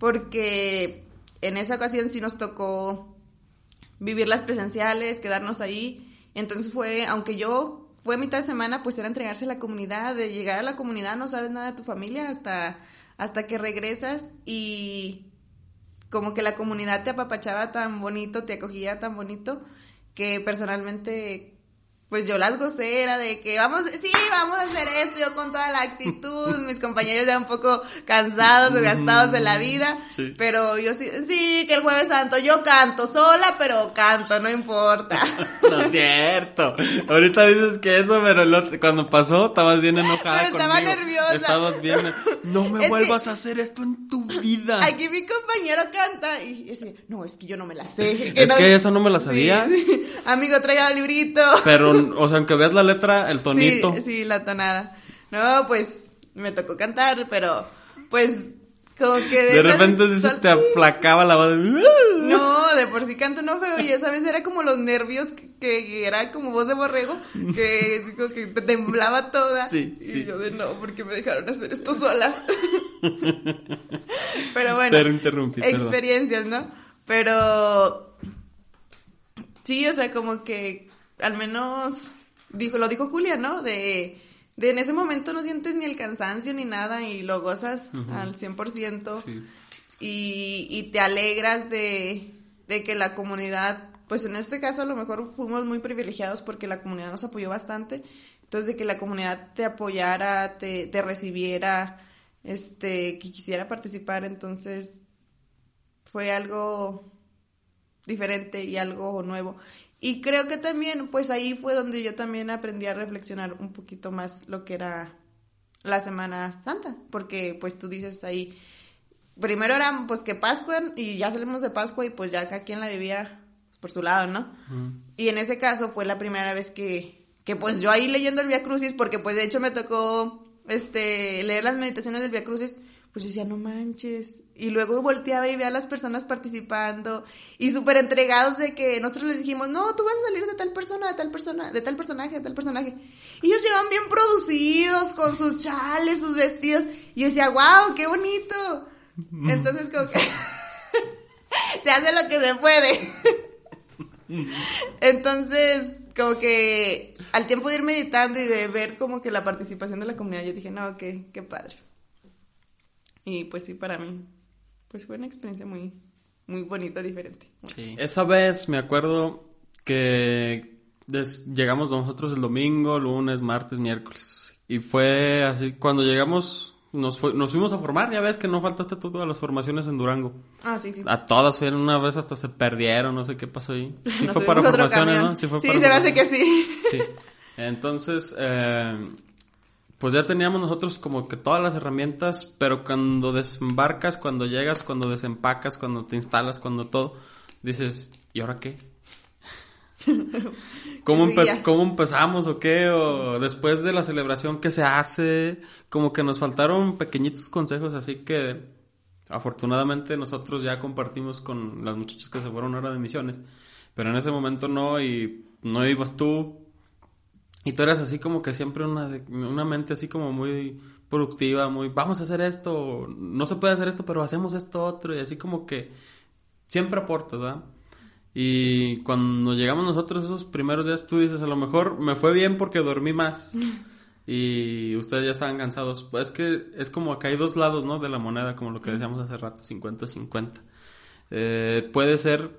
[0.00, 1.04] porque
[1.42, 3.14] en esa ocasión sí nos tocó
[3.98, 6.10] vivir las presenciales, quedarnos ahí.
[6.34, 10.32] Entonces fue, aunque yo fue mitad de semana, pues era entregarse a la comunidad, de
[10.32, 12.80] llegar a la comunidad, no sabes nada de tu familia hasta,
[13.18, 15.26] hasta que regresas y
[16.08, 19.62] como que la comunidad te apapachaba tan bonito, te acogía tan bonito,
[20.14, 21.58] que personalmente,
[22.10, 25.52] pues yo las gocé, era de que vamos, sí, vamos a hacer esto, yo con
[25.52, 30.34] toda la actitud, mis compañeros ya un poco cansados o gastados de la vida, Sí.
[30.36, 35.18] pero yo sí, sí, que el jueves santo yo canto sola, pero canto, no importa.
[35.70, 36.74] No es cierto.
[37.08, 40.96] Ahorita dices que eso, pero otro- cuando pasó estabas bien enojada Pero estaba conmigo.
[40.96, 41.34] nerviosa.
[41.36, 42.12] Estabas bien.
[42.42, 44.80] No me Es que- vuelvas a hacer esto en tu vida.
[44.84, 48.32] Aquí mi compañero canta y dice, no, es que yo no me la sé.
[48.34, 49.66] Es no- que esa no me la sabía.
[49.68, 50.02] Sí, sí.
[50.24, 51.40] Amigo, traiga el librito.
[51.62, 53.92] Pero, o sea, aunque veas la letra, el tonito.
[53.96, 54.96] Sí, sí, la tonada.
[55.30, 57.64] No, pues me tocó cantar, pero
[58.10, 58.52] pues
[59.00, 59.42] como que...
[59.42, 61.56] De repente sí se te aplacaba la voz.
[61.56, 65.50] No, de por sí canto no feo y esa vez era como los nervios que,
[65.58, 67.18] que era como voz de borrego,
[67.54, 69.70] que, temblaba toda.
[69.70, 70.24] Sí, y sí.
[70.26, 72.34] yo de no, porque me dejaron hacer esto sola.
[74.54, 76.70] pero bueno, Te interrumpí, experiencias, ¿no?
[77.06, 78.16] Pero
[79.64, 80.88] sí, o sea, como que
[81.22, 82.10] al menos
[82.50, 83.62] dijo, lo dijo Julia, ¿no?
[83.62, 84.20] De,
[84.56, 88.34] de en ese momento no sientes ni el cansancio ni nada y lo gozas al
[88.36, 89.44] 100% Sí.
[90.00, 92.32] y, y te alegras de,
[92.68, 96.66] de que la comunidad, pues en este caso a lo mejor fuimos muy privilegiados porque
[96.66, 98.02] la comunidad nos apoyó bastante,
[98.42, 101.98] entonces de que la comunidad te apoyara, te, te recibiera,
[102.42, 104.98] este, que quisiera participar, entonces
[106.04, 107.12] fue algo
[108.06, 109.56] diferente y algo nuevo.
[110.00, 114.10] Y creo que también, pues ahí fue donde yo también aprendí a reflexionar un poquito
[114.10, 115.14] más lo que era
[115.82, 118.58] la Semana Santa, porque pues tú dices ahí,
[119.38, 122.80] primero era pues que Pascua y ya salimos de Pascua y pues ya cada quien
[122.80, 124.54] la vivía pues, por su lado, ¿no?
[125.16, 128.48] Y en ese caso fue la primera vez que, que pues yo ahí leyendo el
[128.48, 132.76] Via Crucis, porque pues de hecho me tocó este leer las meditaciones del Via Crucis,
[133.12, 134.42] pues decía, no manches.
[134.60, 137.24] Y luego volteaba y veía a las personas participando
[137.56, 140.72] y súper entregados de que nosotros les dijimos, no, tú vas a salir de tal
[140.72, 142.94] persona, de tal persona, de tal personaje, de tal personaje.
[143.40, 146.84] Y ellos llevan bien producidos con sus chales, sus vestidos.
[147.14, 148.86] Y yo decía, wow, qué bonito.
[149.48, 150.18] Entonces como que
[151.82, 153.12] se hace lo que se puede.
[155.00, 160.00] Entonces, como que al tiempo de ir meditando y de ver como que la participación
[160.00, 161.76] de la comunidad, yo dije, no, qué, qué padre.
[163.24, 164.24] Y pues sí, para mí,
[164.90, 165.92] pues fue una experiencia muy,
[166.46, 167.50] muy bonita, diferente.
[167.96, 169.44] Esa vez me acuerdo
[169.84, 174.58] que des- llegamos nosotros el domingo, lunes, martes, miércoles.
[174.68, 178.60] Y fue así, cuando llegamos, nos, fue- nos fuimos a formar, ya ves que no
[178.60, 180.32] faltaste tú a las formaciones en Durango.
[180.62, 181.02] Ah, sí, sí.
[181.06, 183.96] A todas fueron una vez hasta se perdieron, no sé qué pasó ahí.
[184.06, 185.22] Sí Nos fue para formaciones.
[185.22, 185.36] ¿no?
[185.36, 186.66] Sí, fue Sí, para se me hace que sí.
[186.90, 186.98] Sí.
[187.56, 189.08] Entonces, eh,
[190.00, 195.10] pues ya teníamos nosotros como que todas las herramientas, pero cuando desembarcas, cuando llegas, cuando
[195.10, 197.16] desempacas, cuando te instalas, cuando todo,
[197.62, 198.78] dices, ¿y ahora qué?
[201.04, 201.62] ¿Cómo, empe- ya.
[201.62, 202.88] ¿Cómo empezamos o qué?
[202.88, 205.60] O después de la celebración, ¿qué se hace?
[205.90, 208.58] Como que nos faltaron pequeñitos consejos, así que
[209.28, 213.38] afortunadamente nosotros ya compartimos con las muchachas que se fueron ahora de misiones,
[213.94, 216.58] pero en ese momento no, y no ibas tú,
[217.64, 221.88] y tú eras así como que siempre una, una mente así como muy productiva, muy,
[221.88, 225.36] vamos a hacer esto, no se puede hacer esto, pero hacemos esto otro, y así
[225.36, 225.92] como que
[226.66, 227.64] siempre aportas, ¿verdad?
[228.32, 232.56] Y cuando llegamos nosotros esos primeros días, tú dices, a lo mejor me fue bien
[232.56, 233.56] porque dormí más.
[234.32, 236.04] Y ustedes ya estaban cansados.
[236.04, 237.98] Pues es que es como que hay dos lados, ¿no?
[237.98, 240.52] De la moneda, como lo que decíamos hace rato, 50-50.
[241.32, 242.50] Eh, puede ser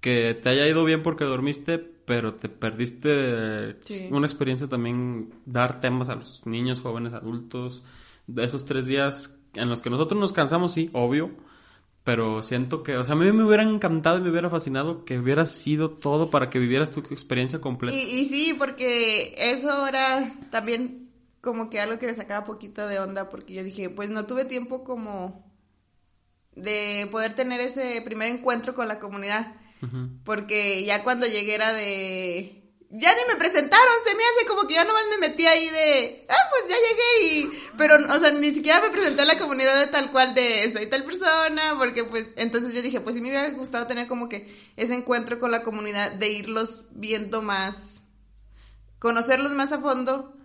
[0.00, 4.08] que te haya ido bien porque dormiste, pero te perdiste Sí.
[4.10, 7.82] una experiencia también dar temas a los niños, jóvenes, adultos.
[8.26, 11.30] De esos tres días en los que nosotros nos cansamos, sí, obvio.
[12.04, 15.18] Pero siento que, o sea, a mí me hubiera encantado y me hubiera fascinado que
[15.18, 17.96] hubiera sido todo para que vivieras tu experiencia completa.
[17.96, 21.08] Y, y sí, porque eso era también
[21.40, 24.44] como que algo que me sacaba poquito de onda, porque yo dije, pues no tuve
[24.44, 25.50] tiempo como
[26.56, 29.54] de poder tener ese primer encuentro con la comunidad,
[30.24, 32.60] Porque ya cuando llegué era de...
[32.90, 36.26] Ya ni me presentaron, se me hace como que ya nomás me metí ahí de,
[36.28, 39.80] ah, pues ya llegué y, pero, o sea, ni siquiera me presenté a la comunidad
[39.80, 43.30] de tal cual de, soy tal persona, porque pues, entonces yo dije, pues sí me
[43.30, 48.04] hubiera gustado tener como que ese encuentro con la comunidad, de irlos viendo más,
[49.00, 50.36] conocerlos más a fondo,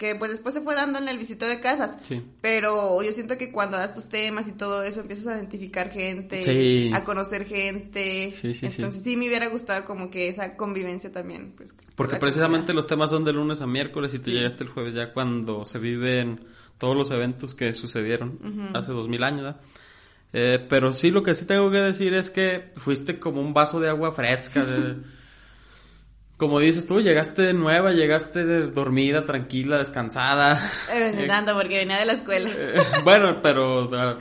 [0.00, 1.98] que pues después se fue dando en el visito de casas.
[2.00, 2.22] Sí.
[2.40, 6.42] Pero yo siento que cuando das tus temas y todo eso, empiezas a identificar gente,
[6.42, 6.90] Sí.
[6.94, 8.32] a conocer gente.
[8.40, 8.64] Sí, sí.
[8.64, 9.18] Entonces sí.
[9.18, 11.52] me hubiera gustado como que esa convivencia también.
[11.54, 14.94] Pues, Porque precisamente los temas son de lunes a miércoles y tú llegaste el jueves
[14.94, 16.46] ya cuando se viven
[16.78, 18.38] todos los eventos que sucedieron
[18.72, 19.42] hace dos mil años.
[19.42, 19.60] ¿verdad?
[20.32, 23.80] Eh, pero sí, lo que sí tengo que decir es que fuiste como un vaso
[23.80, 24.64] de agua fresca.
[24.64, 24.96] de-
[26.40, 30.58] como dices tú, llegaste nueva, llegaste dormida, tranquila, descansada.
[30.90, 32.48] Eh, dando porque venía de la escuela.
[32.50, 32.74] Eh,
[33.04, 34.16] bueno, pero ah,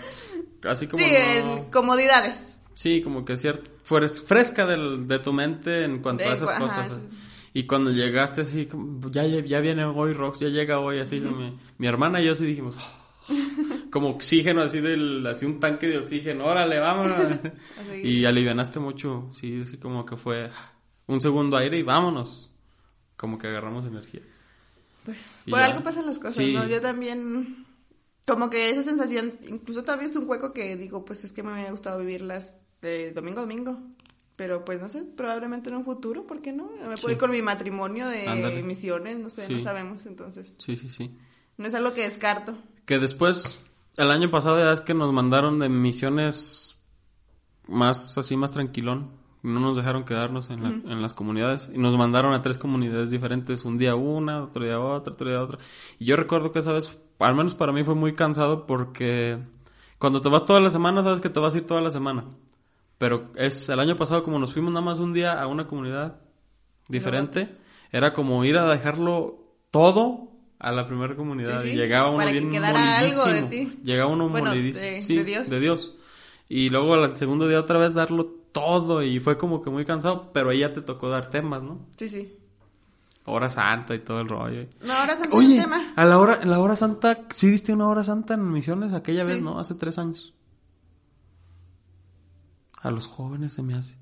[0.67, 1.01] así como...
[1.01, 1.09] sí,
[1.41, 2.57] no- en comodidades.
[2.73, 6.49] Sí, como que cierto, fueres fresca del, de tu mente en cuanto De a esas
[6.51, 6.93] ajá, cosas.
[6.93, 7.07] sí.
[7.53, 8.67] Y cuando llegaste así,
[9.11, 12.45] ya, ya viene hoy Rox, ya llega hoy, así, mi, mi hermana y yo sí
[12.45, 13.33] dijimos, "Oh",
[13.91, 17.17] como oxígeno, así del, así un tanque de oxígeno, órale, vámonos.
[18.03, 20.49] Y alivianaste mucho, sí, así como que fue
[21.09, 22.49] un segundo aire y vámonos.
[23.17, 24.21] Como que agarramos energía.
[25.05, 25.65] Pues, Y por ya.
[25.65, 26.53] algo pasan las cosas, Sí.
[26.53, 26.65] ¿no?
[26.67, 27.65] Yo también,
[28.25, 31.51] como que esa sensación, incluso todavía es un hueco que digo, pues es que me
[31.51, 33.79] había gustado vivirlas de domingo a domingo.
[34.35, 36.69] Pero pues no sé, probablemente en un futuro, ¿por qué no?
[36.87, 37.01] Me Sí.
[37.01, 38.63] puedo ir con mi matrimonio de Ándale.
[38.63, 39.53] misiones, no sé, Sí.
[39.55, 40.55] no sabemos, entonces.
[40.59, 41.13] Sí, sí, sí.
[41.57, 42.57] No es algo que descarto.
[42.85, 43.59] Que después,
[43.97, 46.77] el año pasado ya es que nos mandaron de misiones
[47.67, 49.18] más así, más tranquilón.
[49.41, 51.71] No nos dejaron quedarnos en, la- en las comunidades.
[51.73, 53.63] Y nos mandaron a tres comunidades diferentes.
[53.65, 55.59] Un día una, otro día otra, otro día otra.
[55.97, 59.39] Y yo recuerdo que esa vez, al menos para mí fue muy cansado porque
[59.97, 62.25] cuando te vas toda la semana, sabes que te vas a ir toda la semana.
[62.97, 66.19] Pero es el año pasado como nos fuimos nada más un día a una comunidad
[66.89, 67.55] diferente,
[67.91, 69.37] era como ir a dejarlo
[69.71, 73.25] todo a la primera comunidad Sí, sí, y llegaba uno para que bien quedara algo
[73.25, 73.79] de ti.
[73.83, 74.85] Llegaba uno Bueno, molidísimo.
[74.85, 75.49] de- sí, de Dios.
[75.49, 75.95] de Dios.
[76.49, 80.31] Y luego al segundo día otra vez darlo todo y fue como que muy cansado,
[80.33, 81.87] pero ahí ya te tocó dar temas, ¿no?
[81.97, 82.35] Sí, sí.
[83.25, 84.65] Hora santa y todo el rollo.
[84.81, 85.93] No, ahora se Oye, el tema.
[85.95, 89.23] a la hora, en la hora santa, ¿sí diste una hora santa en misiones aquella
[89.23, 89.59] vez, no?
[89.59, 90.33] Hace tres años.
[92.81, 93.97] A los jóvenes se me hace.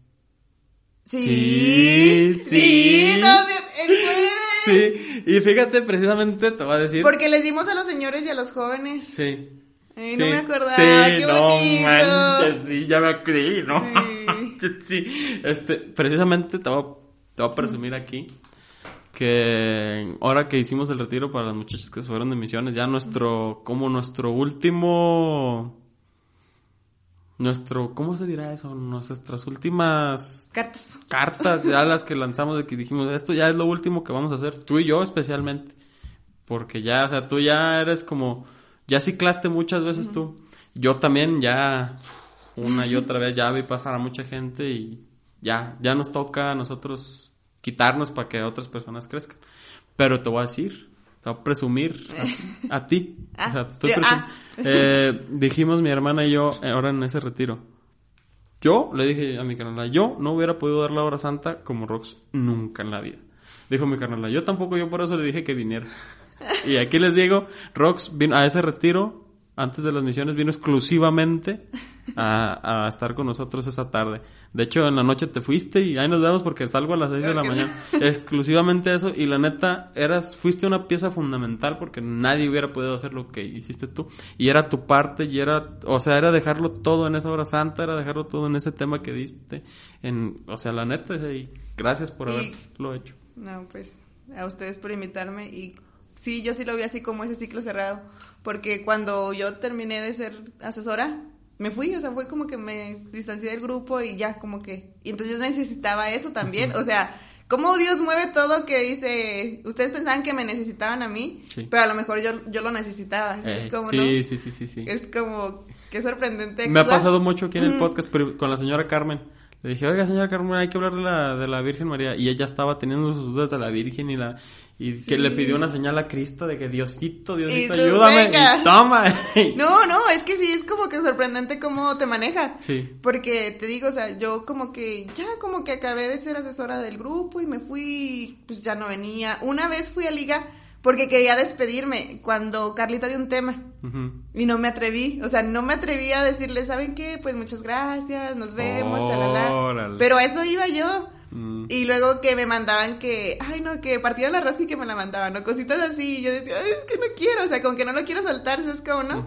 [1.05, 3.19] Sí, Sí, sí, sí.
[3.21, 4.31] no, sí, el jueves.
[4.65, 7.01] Sí, y fíjate, precisamente te voy a decir.
[7.01, 9.05] Porque les dimos a los señores y a los jóvenes.
[9.05, 9.49] Sí.
[9.95, 10.17] Ay, Sí.
[10.17, 11.83] no me acordaba, Sí, qué no bonito.
[11.87, 13.85] manches, sí, ya me acordé, no Sí.
[14.81, 15.41] Sí.
[15.43, 16.85] Este, precisamente te voy, a,
[17.35, 18.27] te voy a presumir aquí
[19.17, 22.85] que ahora que hicimos el retiro para las muchachas que se fueron de misiones, ya
[22.85, 25.75] nuestro, como nuestro último,
[27.39, 28.75] nuestro, ¿cómo se dirá eso?
[28.75, 30.97] Nuestras últimas Cartas.
[31.07, 34.31] cartas ya las que lanzamos de que dijimos, esto ya es lo último que vamos
[34.31, 35.73] a hacer, tú y yo especialmente,
[36.45, 38.45] porque ya, o sea, tú ya eres como,
[38.85, 40.35] ya ciclaste muchas veces tú,
[40.75, 41.97] yo también ya
[42.57, 45.05] una y otra vez ya vi pasar a mucha gente y
[45.41, 47.31] ya, ya nos toca a nosotros
[47.61, 49.37] quitarnos para que otras personas crezcan,
[49.95, 50.89] pero te voy a decir,
[51.21, 52.07] te voy a presumir
[52.69, 54.27] a, a ti, o sea, estoy Ah, yo- ah.
[54.65, 57.59] Eh, dijimos mi hermana y yo eh, ahora en ese retiro,
[58.61, 61.85] yo le dije a mi carnala, yo no hubiera podido dar la hora santa como
[61.85, 63.17] Rox nunca en la vida.
[63.69, 65.85] Dijo mi carnala, yo tampoco, yo por eso le dije que viniera.
[66.65, 69.26] y aquí les digo, Rox vino a ese retiro,
[69.57, 71.67] antes de las misiones, vino exclusivamente
[72.15, 74.21] a, a estar con nosotros esa tarde.
[74.53, 77.09] De hecho, en la noche te fuiste y ahí nos vemos porque salgo a las
[77.11, 77.75] 6 de la mañana.
[77.99, 79.11] Exclusivamente eso.
[79.15, 83.43] Y la neta, eras, fuiste una pieza fundamental porque nadie hubiera podido hacer lo que
[83.43, 84.07] hiciste tú.
[84.37, 87.83] Y era tu parte y era, o sea, era dejarlo todo en esa hora santa,
[87.83, 89.63] era dejarlo todo en ese tema que diste.
[90.01, 93.15] En, o sea, la neta, y gracias por Y- haberlo hecho.
[93.35, 93.93] No, pues
[94.35, 95.75] a ustedes por invitarme y
[96.19, 98.01] sí, yo sí lo vi así como ese ciclo cerrado,
[98.43, 101.21] porque cuando yo terminé de ser asesora,
[101.59, 104.93] me fui, o sea, fue como que me distancié del grupo y ya, como que,
[105.03, 109.91] y entonces yo necesitaba eso también, o sea, cómo Dios mueve todo que dice, ustedes
[109.91, 111.67] pensaban que me necesitaban a mí, Sí.
[111.69, 114.03] pero a lo mejor yo, yo lo necesitaba, Eh, es como, sí, ¿no?
[114.23, 114.85] sí, sí, sí, sí.
[114.87, 116.67] Es como, qué sorprendente.
[116.67, 119.19] Me ha pasado mucho aquí en el podcast pero con la señora Carmen.
[119.63, 122.15] Le dije, oiga, señora Carmen, hay que hablar de la, de la Virgen María.
[122.15, 124.35] Y ella estaba teniendo sus dudas de la Virgen y la
[124.79, 125.21] y que Sí.
[125.21, 128.15] le pidió una señal a Cristo de que Diosito, Diosito, tú, ayúdame.
[128.25, 128.57] venga.
[128.57, 129.03] Y toma.
[129.55, 132.55] No, no, es que sí, es como que sorprendente cómo te maneja.
[132.59, 132.97] Sí.
[133.01, 136.79] Porque te digo, o sea, yo como que ya como que acabé de ser asesora
[136.79, 139.37] del grupo y me fui, pues ya no venía.
[139.41, 140.45] Una vez fui a liga
[140.81, 143.63] porque quería despedirme cuando Carlita dio un tema
[144.33, 147.17] y no me atreví, o sea, no me atreví a decirle, ¿saben qué?
[147.21, 149.95] Pues muchas gracias, nos vemos, chalala.
[149.97, 151.09] Pero a eso iba yo.
[151.31, 151.65] Mm.
[151.69, 154.85] Y luego que me mandaban que, ay no, que partía la rosca y que me
[154.85, 155.43] la mandaban, ¿no?
[155.43, 156.19] Cositas así.
[156.19, 158.23] Y yo decía, ay, es que no quiero, o sea, como que no lo quiero
[158.23, 159.25] soltar, ¿sabes cómo, no?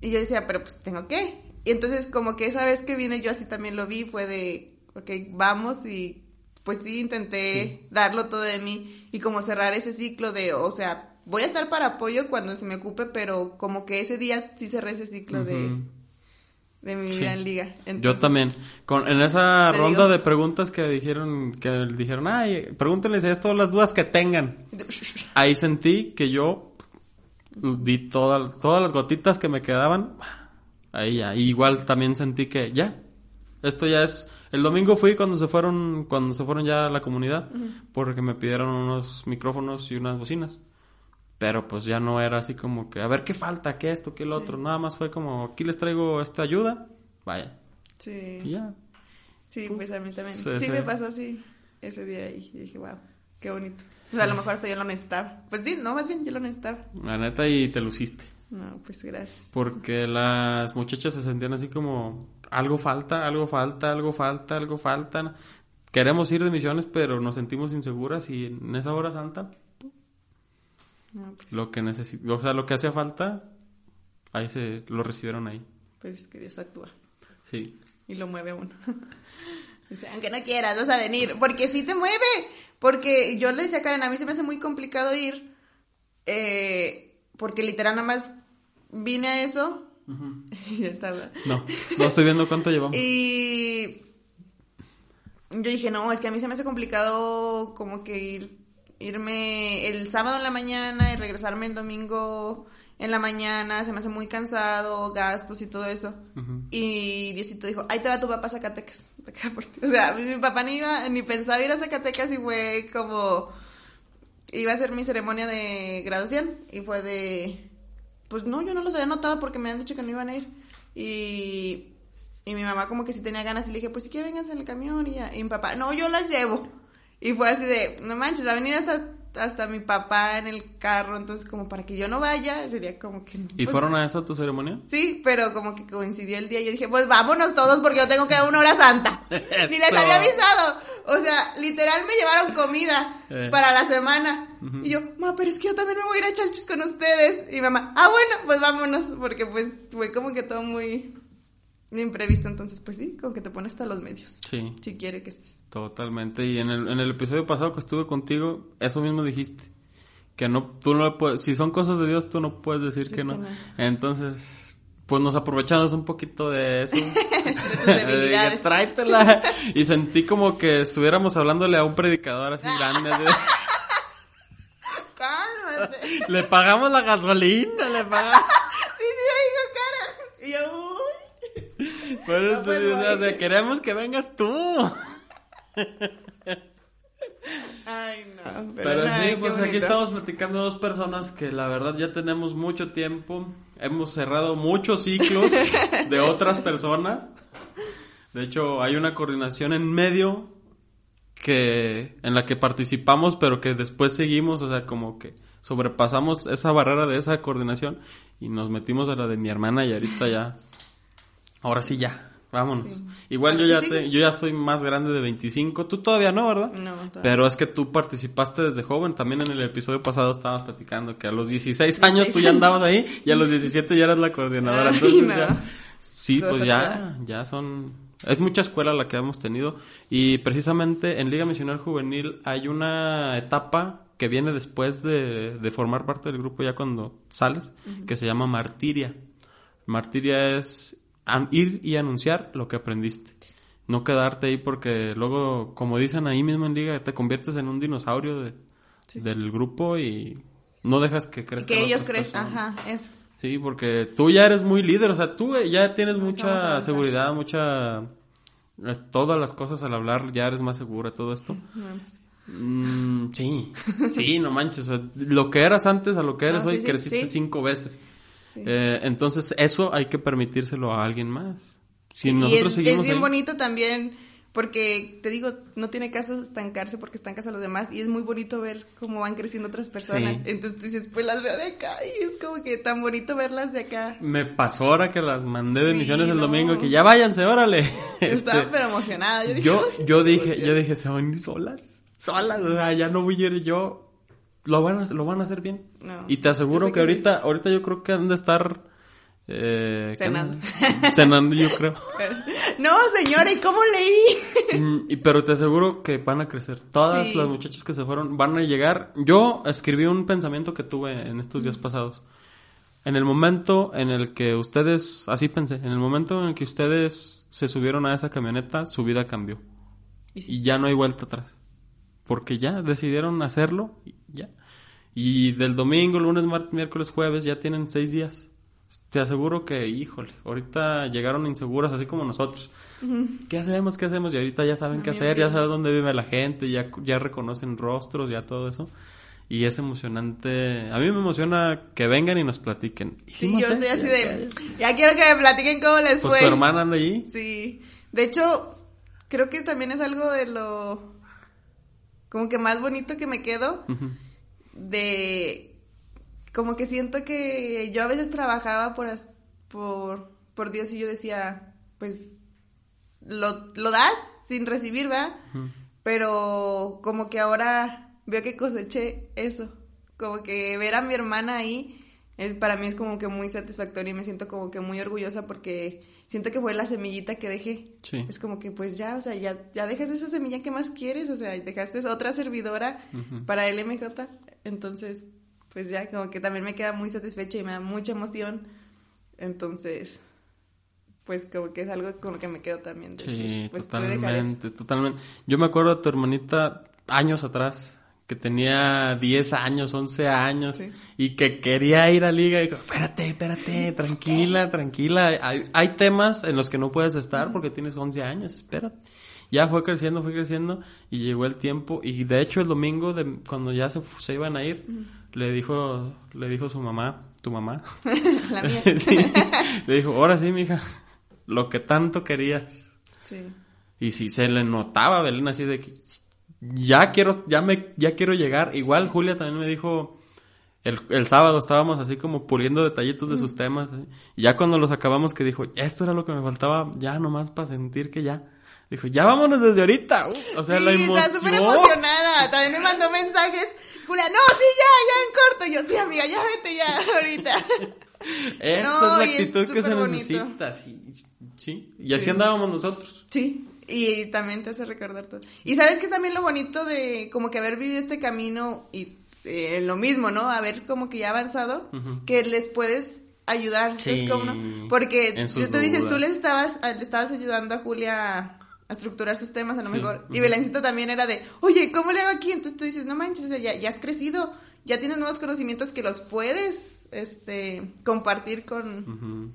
[0.00, 1.42] Y yo decía, pero pues tengo que.
[1.64, 4.74] Y entonces como que esa vez que vine yo así también lo vi, fue de,
[4.94, 6.24] ok, vamos y
[6.62, 11.14] pues sí, intenté darlo todo de mí y como cerrar ese ciclo de, o sea,
[11.26, 14.66] voy a estar para apoyo cuando se me ocupe, pero como que ese día sí
[14.66, 15.76] cerré ese ciclo de, Ujú.
[15.76, 15.82] de
[16.84, 17.18] mi Sí.
[17.20, 17.74] vida en liga.
[18.00, 18.48] Yo también.
[18.84, 20.08] Con, en esa ronda digo.
[20.12, 24.58] de preguntas que dijeron, que dijeron, ay, pregúntenles esto, las dudas que tengan.
[25.34, 26.72] Ahí sentí que yo
[27.56, 30.16] di toda- todas las gotitas que me quedaban.
[30.92, 31.34] Ahí ya.
[31.34, 33.00] Y igual también sentí que ya.
[33.62, 34.30] Esto ya es.
[34.52, 37.50] El domingo fui cuando se fueron, cuando se fueron ya a la comunidad,
[37.92, 40.58] porque me pidieron unos micrófonos y unas bocinas.
[41.38, 44.24] Pero pues ya no era así como que, a ver qué falta, qué esto, qué
[44.24, 44.56] lo otro.
[44.56, 46.86] Nada más fue como, aquí les traigo esta ayuda.
[47.24, 47.58] Vaya.
[47.98, 48.72] Y Sí, ya.
[49.48, 50.36] sí, pues a mí también.
[50.36, 50.68] Sí.
[50.68, 51.42] me pasó así
[51.80, 52.96] ese día y dije, wow,
[53.40, 53.84] qué bonito.
[54.12, 55.42] O sea, a lo mejor hasta yo lo necesitaba.
[55.50, 56.78] Pues sí, no, más bien yo lo necesitaba.
[57.02, 58.24] La neta, y te luciste.
[58.50, 59.42] No, pues gracias.
[59.52, 65.34] Porque las muchachas se sentían así como, algo falta, algo falta, algo falta, algo falta.
[65.90, 69.50] Queremos ir de misiones, pero nos sentimos inseguras y en esa hora santa,
[71.14, 73.44] No, pues, Lo que necesi- o sea, lo que hacía falta,
[74.32, 75.64] ahí se lo recibieron ahí.
[76.00, 76.90] pues es que Dios actúa
[77.50, 77.78] Sí.
[78.06, 78.70] y lo mueve a uno.
[79.90, 82.16] Dice, aunque no quieras, vas a venir, porque sí te mueve.
[82.78, 85.54] Porque yo le decía a Karen, a mí se me hace muy complicado ir,
[86.26, 88.32] eh, porque literal nada más
[88.90, 89.86] vine a eso
[90.70, 91.30] y ya estaba.
[91.46, 91.64] No,
[91.98, 92.96] no estoy viendo cuánto llevamos.
[95.56, 98.58] Y yo dije, no, es que a mí se me hace complicado como que ir,
[98.98, 102.66] irme el sábado en la mañana y regresarme el domingo
[102.98, 106.14] en la mañana, se me hace muy cansado, gastos y todo eso.
[106.70, 109.10] Y Diosito dijo, ahí te va tu papá a Zacatecas.
[109.82, 113.48] O sea, mi papá ni iba, ni pensaba ir a Zacatecas y fue como,
[114.52, 117.70] iba a ser mi ceremonia de graduación y fue de,
[118.28, 120.36] pues no, yo no los había notado porque me han dicho que no iban a
[120.36, 120.48] ir.
[120.94, 121.94] Y,
[122.44, 124.50] y mi mamá como que sí tenía ganas y le dije, pues si quieren vengan
[124.50, 125.34] en el camión y ya.
[125.34, 126.68] Y mi papá, no, yo las llevo.
[127.24, 129.00] Y fue así de, no manches, va a venir hasta,
[129.42, 133.24] hasta mi papá en el carro, entonces como para que yo no vaya, sería como
[133.24, 133.38] que...
[133.56, 134.78] ¿Y pues, fueron a eso tu ceremonia?
[134.86, 138.06] Sí, pero como que coincidió el día y yo dije, pues vámonos todos porque yo
[138.08, 139.22] tengo que dar una hora santa.
[139.30, 140.80] Ni les había avisado.
[141.06, 143.48] O sea, literal me llevaron comida Eh.
[143.50, 144.48] para la semana.
[144.82, 146.80] Y yo, ma, pero es que yo también me voy a ir a Chalchis con
[146.82, 147.52] ustedes.
[147.52, 149.06] Y mamá, ah, bueno, pues vámonos.
[149.18, 151.14] Porque pues fue como que todo muy
[152.02, 152.48] imprevisto.
[152.48, 154.38] Entonces, pues sí, como que te pone hasta los medios.
[154.48, 154.74] Sí.
[154.82, 155.62] Si quiere que estés.
[155.70, 156.44] Totalmente.
[156.44, 159.64] Y en el, en el episodio pasado que estuve contigo, eso mismo dijiste.
[160.36, 163.06] Que no, tú no le puedes, si son cosas de Dios, tú no puedes decir
[163.08, 163.34] Sí, que no.
[163.34, 163.46] que no.
[163.78, 166.96] Entonces, pues nos aprovechamos un poquito de eso.
[167.86, 168.62] De tus.
[168.62, 169.42] Tráetela.
[169.74, 173.10] Y sentí como que estuviéramos hablándole a un predicador así grande.
[173.12, 173.22] así.
[175.16, 175.98] Cálmate.
[176.28, 178.48] le pagamos la gasolina, le pagamos.
[178.98, 180.48] Sí, sí, me dijo Karen.
[180.48, 180.83] Y yo,
[182.26, 182.32] uy.
[182.34, 184.52] Pero No, pues, o sea, queremos que vengas tú.
[187.86, 188.74] Ay, no.
[188.76, 192.92] Pero, no, sí, pues aquí estamos platicando dos personas que la verdad ya tenemos mucho
[192.92, 193.52] tiempo.
[193.78, 195.50] Hemos cerrado muchos ciclos
[196.10, 197.30] de otras personas.
[198.32, 200.48] De hecho, hay una coordinación en medio
[201.34, 206.72] que en la que participamos, pero que después seguimos, o sea, como que sobrepasamos esa
[206.72, 207.98] barrera de esa coordinación
[208.40, 210.56] y nos metimos a la de mi hermana y ahorita ya
[211.64, 212.94] ahora sí ya, vámonos.
[212.94, 213.04] Sí.
[213.30, 216.72] Igual yo ya te, yo ya soy más grande de 25, tú todavía no, ¿verdad?
[216.72, 217.22] No, todavía.
[217.22, 221.26] Pero es que tú participaste desde joven, también en el episodio pasado estábamos platicando que
[221.26, 224.30] a los 16 años tú ya andabas ahí y a los 17 ya eras la
[224.30, 224.90] coordinadora.
[224.90, 225.36] Ay, Entonces no.
[225.36, 225.64] ya-
[226.00, 227.92] sí, pues ya, ya son,
[228.26, 229.76] es mucha escuela la que hemos tenido
[230.10, 236.06] y precisamente en Liga Misional Juvenil hay una etapa que viene después de, de formar
[236.06, 237.72] parte del grupo ya cuando sales,
[238.06, 239.12] que se llama martiria.
[239.86, 240.96] Martiria es
[241.50, 243.32] ir y anunciar lo que aprendiste.
[243.86, 247.80] No quedarte ahí porque luego, como dicen ahí mismo en liga, te conviertes en un
[247.80, 248.54] dinosaurio de-
[249.14, 250.42] del grupo y
[250.82, 253.10] no dejas que crezcan que ellos crezcan, ajá, eso.
[253.40, 257.34] Sí, porque tú ya eres muy líder, o sea, tú eh, ya tienes mucha seguridad,
[257.34, 258.04] mucha...
[259.12, 261.54] Todas las cosas al hablar ya eres más segura, todo esto.
[262.46, 263.72] Mm, sí,
[264.12, 264.88] sí, no manches.
[264.88, 267.22] o sea, lo que eras antes a lo que eres No, sí, hoy, sí, creciste
[267.24, 267.28] sí.
[267.30, 267.98] cinco veces.
[268.54, 268.62] Sí.
[268.64, 271.78] Eh, entonces, eso hay que permitírselo a alguien más.
[272.14, 274.16] Si Sí, nosotros es, seguimos es bien ahí- bonito también
[274.52, 278.22] porque te digo, no tiene caso estancarse porque estancas a los demás y es muy
[278.22, 280.36] bonito ver cómo van creciendo otras personas.
[280.36, 280.42] Sí.
[280.46, 283.80] Entonces dices, pues las veo de acá y es como que tan bonito verlas de
[283.80, 284.16] acá.
[284.20, 287.82] Me pasó ahora que las mandé de misiones el domingo, que ya váyanse, órale.
[288.20, 289.44] Yo estaba Este, pero emocionada.
[289.44, 290.66] Yo dije, yo, "Ay, yo qué dije, emoción".
[290.68, 294.03] yo dije, se van solas, solas, o sea, ya no voy a ir yo.
[294.64, 295.86] Lo van a, lo van a hacer bien.
[296.00, 297.00] No, y te aseguro que, sí.
[297.00, 298.80] ahorita, ahorita yo creo que han de estar
[299.46, 300.58] eh, ¿qué Cenando.
[301.14, 301.94] Cenando, yo creo.
[302.78, 304.80] No, señora, ¿y cómo leí?
[304.80, 306.80] Mm, pero te aseguro que van a crecer.
[306.80, 307.34] Todas Sí.
[307.36, 309.12] las muchachas que se fueron van a llegar.
[309.16, 312.22] Yo escribí un pensamiento que tuve en estos días pasados.
[313.04, 316.64] En el momento en el que ustedes, así pensé, en el momento en el que
[316.64, 319.60] ustedes se subieron a esa camioneta, su vida cambió.
[320.34, 320.52] Y sí.
[320.54, 321.56] Y ya no hay vuelta atrás.
[322.24, 324.00] Porque ya decidieron hacerlo
[325.14, 328.48] y del domingo, lunes, martes, miércoles, jueves, ya tienen seis días.
[329.10, 332.70] Te aseguro que, híjole, ahorita llegaron inseguras así como nosotros.
[333.48, 333.96] ¿Qué hacemos?
[333.96, 334.32] ¿Qué hacemos?
[334.34, 337.76] Y ahorita ya saben qué hacer, ya saben dónde vive la gente, ya, ya reconocen
[337.76, 338.88] rostros, ya todo eso.
[339.48, 340.90] Y es emocionante.
[340.90, 343.22] A mí me emociona que vengan y nos platiquen.
[343.32, 344.48] Sí, yo estoy esto, así de,
[344.78, 346.40] ya quiero que me platiquen cómo les Pues fue.
[346.40, 347.28] tu hermana anda allí.
[347.32, 347.82] Sí.
[348.12, 348.74] De hecho,
[349.28, 351.12] creo que también es algo de lo
[352.30, 354.10] como que más bonito que me quedo Ujú.
[354.74, 355.76] De
[356.52, 359.08] como que siento que yo a veces trabajaba por
[359.68, 362.32] por por Dios y yo decía, pues
[363.20, 364.14] lo, lo das
[364.46, 365.08] sin recibir.
[365.08, 365.68] Ujú.
[366.02, 369.72] Pero como que ahora veo que coseché eso.
[370.16, 372.00] como que ver a mi hermana ahí,
[372.36, 375.46] es, para mí es como que muy satisfactorio y me siento como que muy orgullosa
[375.46, 377.94] porque siento que fue la semillita que dejé.
[378.02, 378.24] Sí.
[378.28, 381.30] Es como que pues ya, o sea, ya, ya dejas esa semilla que más quieres,
[381.30, 383.08] o sea, dejaste otra servidora
[383.46, 384.28] para el MJ.
[384.64, 385.26] Entonces,
[385.72, 388.66] pues ya como que también me queda muy satisfecha y me da mucha emoción.
[389.38, 390.20] Entonces,
[391.24, 393.18] pues como que es algo con lo que me quedo también.
[393.18, 395.20] Sí, pues, totalmente, totalmente.
[395.46, 400.90] Yo me acuerdo de tu hermanita años atrás, que tenía 10 años, 11 años, Sí.
[401.18, 405.26] y que quería ir a liga, y digo, espérate, espérate, tranquila, tranquila.
[405.42, 408.96] Hay, hay temas en los que no puedes estar porque tienes 11 años, espérate.
[409.54, 410.80] Ya fue creciendo, fue creciendo,
[411.10, 414.56] y llegó el tiempo, y de hecho el domingo, de, cuando ya se, se iban
[414.56, 414.84] a ir,
[415.32, 417.80] le dijo, le dijo su mamá, tu mamá,
[418.50, 418.82] La mía.
[418.98, 419.16] sí,
[419.86, 420.82] le dijo, ahora sí, mija,
[421.46, 422.94] lo que tanto querías.
[423.28, 423.46] Sí.
[424.00, 425.94] Y si se le notaba a Belén así de que
[426.60, 428.74] ya quiero, ya me, ya quiero llegar.
[428.74, 430.18] Igual Julia también me dijo,
[430.82, 433.88] el, el sábado estábamos así como puliendo detallitos de sus temas.
[433.92, 434.08] así.
[434.34, 437.52] Y ya cuando los acabamos que dijo, esto era lo que me faltaba ya nomás
[437.52, 438.50] para sentir que ya.
[438.90, 440.28] Dijo, ya vámonos desde ahorita.
[440.28, 441.18] Uh, o sea, la emoción.
[441.18, 442.50] está súper emocionada.
[442.50, 443.66] También me mandó mensajes.
[444.06, 445.72] Julia, no, sí, ya, ya en corto.
[445.88, 447.66] Yo, sí, amiga, ya vete ya ahorita.
[448.60, 450.74] Esa No, es y la es actitud que se necesita.
[450.74, 451.02] Sí,
[451.56, 451.94] sí.
[451.98, 452.30] Y así Sí.
[452.30, 453.26] andábamos nosotros.
[453.30, 455.40] Sí, y también te hace recordar todo.
[455.64, 459.18] Y sabes que es también lo bonito de como que haber vivido este camino y
[459.44, 460.48] eh, lo mismo, ¿no?
[460.50, 461.90] Haber como que ya avanzado,
[462.26, 464.00] que les puedes ayudar.
[464.00, 464.88] Sí, es como.
[464.88, 468.58] Porque tú dices, tú les estabas, le estabas ayudando a Julia
[468.88, 470.26] a, estructurar sus temas a lo Sí, mejor.
[470.32, 470.40] Y.
[470.40, 472.52] Belencita también era de, oye, ¿cómo le hago aquí?
[472.52, 474.52] Entonces tú dices, no manches, ya, ya has crecido,
[474.84, 479.54] ya tienes nuevos conocimientos que los puedes este, compartir con,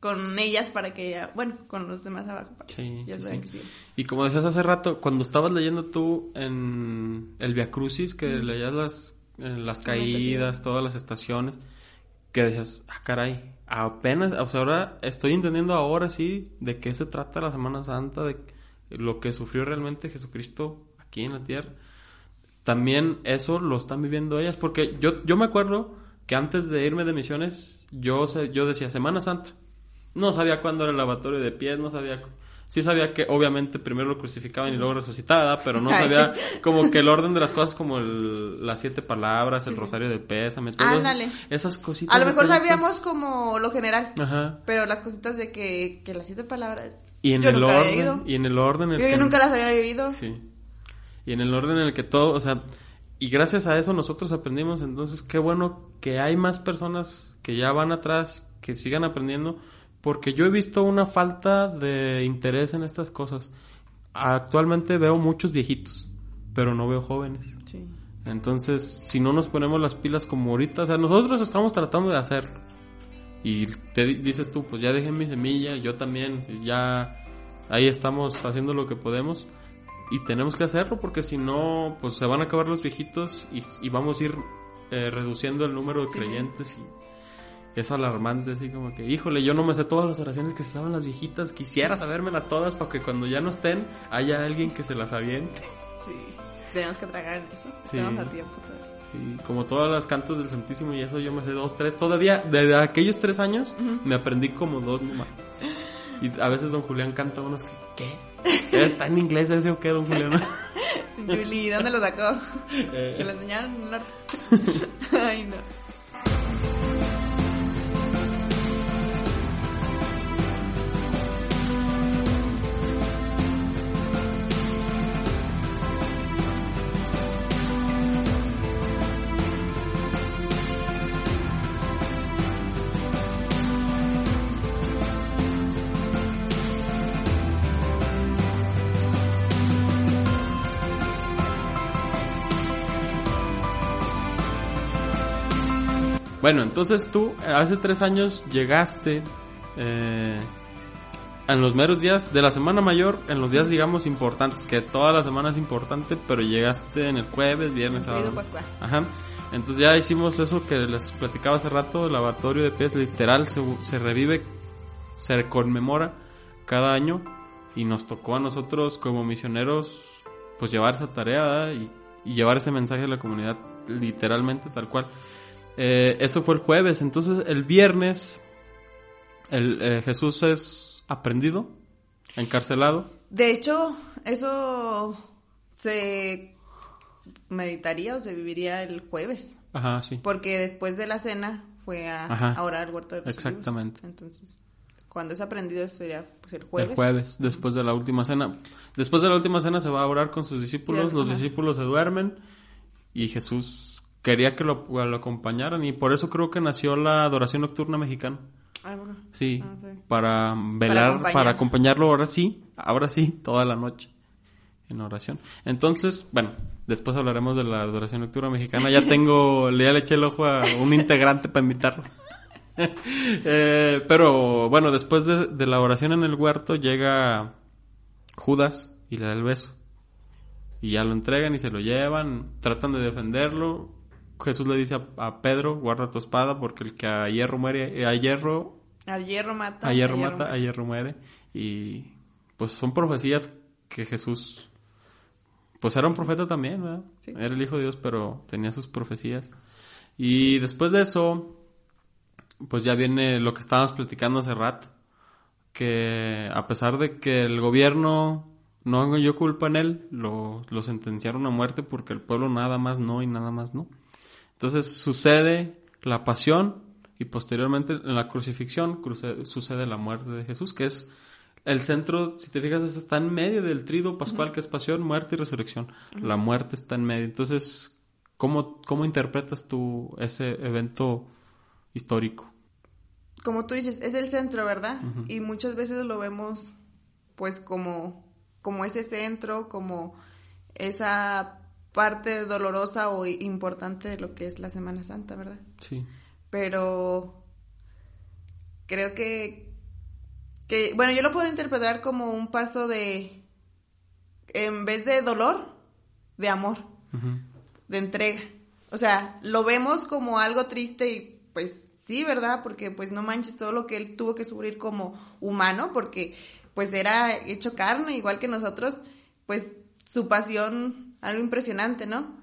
[0.00, 2.52] con ellas para que ya, bueno, con los demás abajo.
[2.56, 3.62] para Sí, que sí, sí.
[3.96, 8.72] Y como decías hace rato, cuando estabas leyendo tú en el Via Crucis, que leías
[8.72, 11.56] las, eh, las caídas, todas las estaciones,
[12.32, 17.06] que decías, ah, caray, apenas, o sea, ahora estoy entendiendo ahora sí de qué se
[17.06, 18.36] trata la Semana Santa, de
[18.90, 21.70] lo que sufrió realmente Jesucristo aquí en la tierra.
[22.62, 25.94] También eso lo están viviendo ellas, porque yo, yo me acuerdo
[26.26, 29.50] que antes de irme de misiones, yo, yo decía Semana Santa.
[30.14, 32.22] No sabía cuándo era el lavatorio de pies, no sabía.
[32.68, 36.98] Sí sabía que obviamente primero lo crucificaban y luego resucitaba, pero no sabía como que
[36.98, 40.88] el orden de las cosas como el- las siete palabras, el rosario de pésame, todo.
[40.88, 41.28] Ándale.
[41.48, 42.14] Esas cositas.
[42.14, 44.58] A lo mejor sabíamos como lo general, Ajá.
[44.66, 46.96] pero las cositas de que, que las siete palabras.
[47.22, 49.20] Y en yo el nunca orden, y en el orden en el Yo, yo que-
[49.22, 50.12] nunca las había oído.
[50.12, 50.36] Sí.
[51.24, 52.62] Y en el orden en el que todo, o sea,
[53.20, 57.70] y gracias a eso nosotros aprendimos, entonces qué bueno que hay más personas que ya
[57.72, 59.58] van atrás, que sigan aprendiendo,
[60.06, 63.50] porque yo he visto una falta de interés en estas cosas.
[64.14, 66.08] Actualmente veo muchos viejitos,
[66.54, 67.56] pero no veo jóvenes.
[67.64, 67.84] Sí.
[68.24, 72.18] Entonces, si no nos ponemos las pilas como ahorita, o sea, nosotros estamos tratando de
[72.18, 72.60] hacerlo.
[73.42, 77.20] Y te di- dices tú, pues ya dejé mi semilla, yo también, ya
[77.68, 79.48] ahí estamos haciendo lo que podemos.
[80.12, 83.64] Y tenemos que hacerlo porque si no, pues se van a acabar los viejitos y,
[83.84, 84.36] y vamos a ir
[84.92, 86.18] eh, reduciendo el número de Sí, sí.
[86.20, 86.82] creyentes y
[87.76, 90.70] es alarmante, así como que, híjole, yo no me sé todas las oraciones que se
[90.70, 94.82] saben las viejitas, quisiera sabérmelas todas para que cuando ya no estén haya alguien que
[94.82, 95.60] se las aviente.
[95.60, 96.14] Sí.
[96.72, 97.68] Tenemos que tragar eso.
[97.90, 97.98] Sí.
[97.98, 98.96] Estamos a tiempo todavía.
[99.14, 101.96] Y como todas las cantos del Santísimo y eso yo me sé dos, tres.
[101.96, 103.74] Todavía, desde aquellos tres años,
[104.04, 105.28] me aprendí como dos nomás.
[106.20, 108.84] Y a veces don Julián canta unos que, ¿qué?
[108.84, 110.40] ¿Está en inglés ese o qué, don Julián?
[111.26, 112.38] Julie, ¿dónde lo sacó?
[112.72, 113.14] Eh.
[113.16, 114.06] Se lo enseñaron en el norte.
[115.20, 115.85] Ay, no.
[146.46, 149.20] Bueno, entonces tú hace tres años llegaste
[149.76, 150.38] eh,
[151.48, 155.12] en los meros días de la Semana Mayor, en los días digamos importantes, que toda
[155.12, 158.32] la semana es importante, pero llegaste en el jueves, viernes, sábado.
[158.80, 159.02] Ajá.
[159.50, 163.60] Entonces ya hicimos eso que les platicaba hace rato, el lavatorio de pies literal se,
[163.82, 164.44] se revive,
[165.16, 166.14] se conmemora
[166.64, 167.22] cada año
[167.74, 170.22] y nos tocó a nosotros como misioneros
[170.60, 171.90] pues llevar esa tarea y
[172.24, 173.56] llevar ese mensaje a la comunidad
[173.88, 175.08] literalmente tal cual.
[175.76, 178.40] Eh, eso fue el jueves, entonces el viernes
[179.50, 181.68] el, eh, Jesús es aprendido,
[182.36, 183.10] encarcelado.
[183.30, 185.18] De hecho, eso
[185.76, 186.54] se
[187.48, 189.58] meditaría o se viviría el jueves.
[189.72, 190.18] Ajá, sí.
[190.22, 193.44] Porque después de la cena fue a, orar al huerto de los olivos.
[193.44, 194.00] Exactamente.
[194.04, 194.60] Entonces,
[195.08, 196.90] cuando es aprendido sería pues el jueves.
[196.90, 198.56] El jueves, después de la última cena.
[198.96, 201.36] Después de la última cena se va a orar con sus discípulos, Sí, los ajá.
[201.36, 202.34] discípulos se duermen
[203.14, 203.85] y Jesús
[204.26, 208.40] quería que lo, lo acompañaran y por eso creo que nació la adoración nocturna mexicana.
[208.82, 209.14] Ah, bueno.
[209.30, 209.86] Sí, Ah, sí.
[210.08, 211.32] para velar, acompañar.
[211.32, 214.10] para acompañarlo ahora sí, ahora sí, toda la noche
[214.88, 215.38] en oración.
[215.64, 216.50] Entonces, bueno,
[216.88, 218.90] después hablaremos de la adoración nocturna mexicana.
[218.90, 222.02] Ya tengo, ya le eché el ojo a un integrante para invitarlo.
[222.78, 227.54] Eh, pero bueno, después de, de la oración en el huerto llega
[228.36, 229.74] Judas y le da el beso.
[230.82, 233.95] Y ya lo entregan y se lo llevan, tratan de defenderlo.
[234.42, 238.00] Jesús le dice a, a Pedro, guarda tu espada porque el que a hierro muere,
[238.00, 238.76] eh, a hierro
[239.06, 239.88] Al hierro mata.
[239.88, 241.14] a hierro mata, a hierro muere.
[241.54, 242.12] Y
[242.56, 243.50] pues son profecías
[243.88, 244.68] que Jesús,
[245.80, 247.04] pues era un profeta también, ¿verdad?
[247.20, 247.32] Sí.
[247.32, 249.50] Era el Hijo de Dios, pero tenía sus profecías.
[250.18, 251.56] Y después de eso,
[252.68, 254.88] pues ya viene lo que estábamos platicando hace rato,
[255.72, 258.48] que a pesar de que el gobierno
[258.84, 262.98] no halló culpa en él, lo, lo sentenciaron a muerte porque el pueblo nada más
[262.98, 263.86] no y nada más no.
[264.56, 266.82] Entonces sucede la pasión
[267.18, 271.12] y posteriormente en la crucifixión cruce- sucede la muerte de Jesús, que es
[271.64, 275.02] el centro, si te fijas, es- está en medio del trido pascual, que es pasión,
[275.02, 275.92] muerte y resurrección.
[276.12, 277.24] La muerte está en medio.
[277.24, 277.98] Entonces,
[278.36, 281.26] ¿cómo, cómo interpretas tú ese evento
[281.92, 282.50] histórico?
[283.44, 285.00] Como tú dices, es el centro, ¿verdad?
[285.28, 286.74] Y muchas veces lo vemos
[287.34, 288.24] pues como,
[288.62, 290.14] como ese centro, como
[290.74, 291.60] esa
[291.96, 295.58] parte dolorosa o importante de lo que es la Semana Santa, ¿verdad?
[295.80, 296.06] Sí.
[296.50, 297.42] pero
[298.86, 299.72] creo que,
[300.68, 303.42] que, bueno, yo lo puedo interpretar como un paso de,
[304.48, 305.74] en vez de dolor,
[306.36, 306.76] de amor,
[307.88, 308.42] de entrega.
[308.90, 312.62] O sea, lo vemos como algo triste y pues sí, ¿verdad?
[312.62, 316.36] Porque pues no manches todo lo que él tuvo que sufrir como humano, porque
[316.74, 318.98] pues era hecho carne, igual que nosotros,
[319.46, 319.72] pues
[320.04, 322.36] su pasión, algo impresionante, ¿no?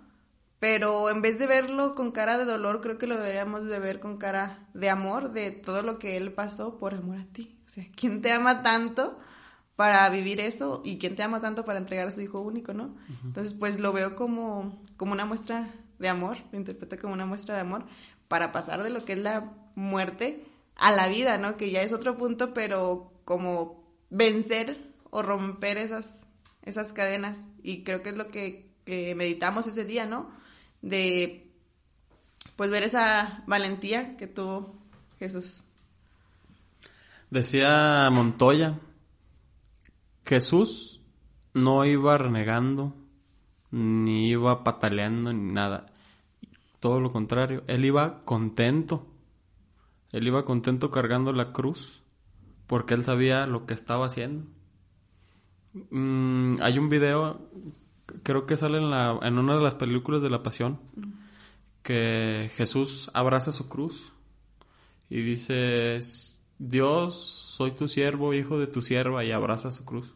[0.60, 4.00] Pero en vez de verlo con cara de dolor, creo que lo deberíamos de ver
[4.00, 7.60] con cara de amor, de todo lo que él pasó por amor a ti.
[7.66, 9.20] O sea, ¿quién te ama tanto
[9.76, 10.82] para vivir eso?
[10.86, 12.96] ¿Y quién te ama tanto para entregar a su hijo único, no?
[13.24, 15.70] Entonces, pues lo veo como, como una muestra
[16.00, 17.86] de amor, lo interpreto como una muestra de amor
[18.28, 21.58] para pasar de lo que es la muerte a la vida, ¿no?
[21.58, 26.26] Que ya es otro punto, pero como vencer o romper esas,
[26.64, 27.44] esas cadenas.
[27.62, 30.30] Y creo que es lo que, que meditamos ese día, ¿no?
[30.82, 31.52] De
[32.56, 34.76] pues ver esa valentía que tuvo
[35.20, 35.66] Jesús.
[37.30, 38.80] Decía Montoya,
[40.26, 41.02] Jesús
[41.54, 42.96] no iba renegando,
[43.72, 45.88] ni iba pataleando, ni nada.
[46.80, 49.08] Todo lo contrario, él iba contento.
[50.12, 52.04] Él iba contento cargando la cruz,
[52.68, 54.46] porque él sabía lo que estaba haciendo.
[55.90, 57.50] Mm, hay un video,
[58.22, 60.80] creo que sale en, la, en una de las películas de la Pasión,
[61.82, 64.14] que Jesús abraza su cruz
[65.10, 66.00] y dice,
[66.58, 70.14] Dios, soy tu siervo, hijo de tu sierva, y abraza su cruz.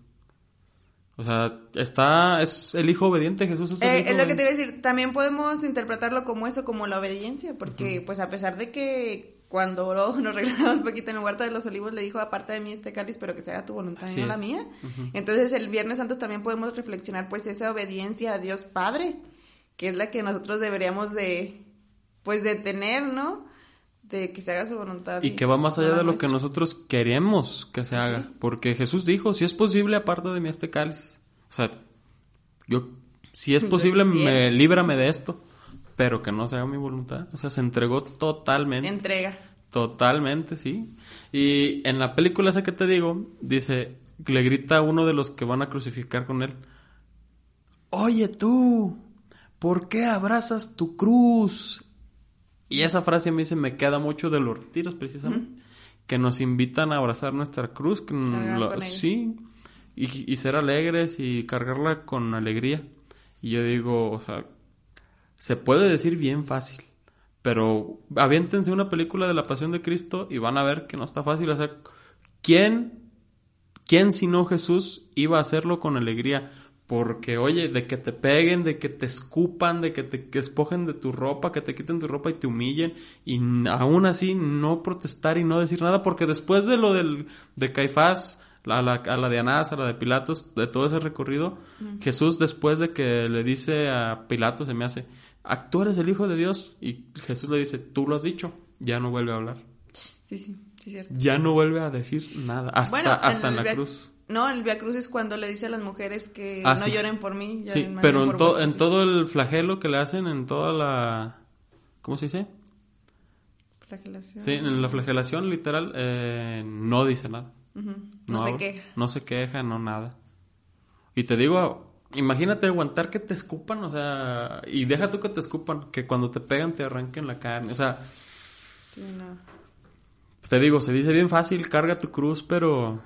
[1.17, 4.35] O sea, está, es el hijo obediente, Jesús es el Eh, hijo es lo que
[4.35, 8.29] te iba a decir, también podemos interpretarlo como eso, como la obediencia, porque pues a
[8.29, 11.93] pesar de que cuando oró, nos regresamos un poquito en el huerto de los olivos,
[11.93, 14.25] le dijo, aparte de mí este cáliz, pero que se haga tu voluntad y no
[14.25, 14.65] la mía.
[15.13, 19.15] Entonces el Viernes Santo también podemos reflexionar pues esa obediencia a Dios Padre,
[19.75, 21.61] que es la que nosotros deberíamos de,
[22.23, 23.45] pues de tener, ¿no?
[24.03, 25.21] De que se haga su voluntad.
[25.23, 28.31] Y que va más allá de lo que nosotros queremos que se haga.
[28.39, 31.21] Porque Jesús dijo, si es posible, aparte de mí este cáliz.
[31.49, 31.71] O sea,
[32.67, 32.89] yo,
[33.33, 35.39] si es posible, me líbrame de esto.
[35.97, 37.27] Pero que no se haga mi voluntad.
[37.33, 38.87] O sea, se entregó totalmente.
[38.87, 39.37] Entrega.
[39.71, 40.95] Totalmente, sí.
[41.33, 45.29] Y en la película esa que te digo, dice, le grita a uno de los
[45.31, 46.53] que van a crucificar con él,
[47.89, 48.97] Oye tú,
[49.59, 51.83] ¿por qué abrazas tu cruz?
[52.69, 55.61] Y esa frase a mí se me queda mucho de los retiros, precisamente,
[56.05, 59.37] que nos invitan a abrazar nuestra cruz, que lo- sí,
[59.95, 62.83] y, y ser alegres y cargarla con alegría.
[63.41, 64.45] Y yo digo, o sea,
[65.37, 66.81] se puede decir bien fácil,
[67.41, 71.05] pero aviéntense una película de la Pasión de Cristo y van a ver que no
[71.05, 71.49] está fácil.
[71.49, 71.71] O sea,
[72.41, 73.11] ¿quién,
[73.85, 76.51] quién si no Jesús iba a hacerlo con alegría?
[76.87, 80.85] Porque, oye, de que te peguen, de que te escupan, de que te que despojen
[80.85, 82.93] de tu ropa, que te quiten tu ropa y te humillen,
[83.25, 87.27] y aún así no protestar y no decir nada, porque después de lo del,
[87.57, 90.99] de Caifás, a la, a la de Anás, a la de Pilatos, de todo ese
[90.99, 91.57] recorrido,
[92.01, 95.05] Jesús después de que le dice a Pilatos, se me hace,
[95.47, 98.53] "Ah, tú eres el Hijo de Dios, y Jesús le dice, tú lo has dicho,
[98.79, 99.57] ya no vuelve a hablar,
[99.93, 101.13] Sí, sí, sí, cierto.
[101.17, 104.11] ya no vuelve a decir nada, hasta, Bueno, hasta en la Via- cruz.
[104.29, 106.91] No, el Via Cruz es cuando le dice a las mujeres que Ah, no sí.
[106.91, 107.63] lloren por mí.
[107.71, 111.37] Sí, lloren pero en, to- en todo el flagelo que le hacen, en toda la...
[112.01, 112.45] ¿Cómo se dice?
[113.87, 114.43] Flagelación.
[114.43, 117.53] Sí, en la flagelación literal eh, no dice nada.
[117.73, 118.83] No, se habla, queja.
[118.97, 120.09] No se queja, no nada.
[121.15, 125.39] Y te digo, imagínate aguantar que te escupan, o sea, y deja tú que te
[125.39, 129.37] escupan, que cuando te pegan te arranquen la carne, o sea, Sí, no.
[130.47, 132.99] te digo, se dice bien fácil, carga tu cruz, pero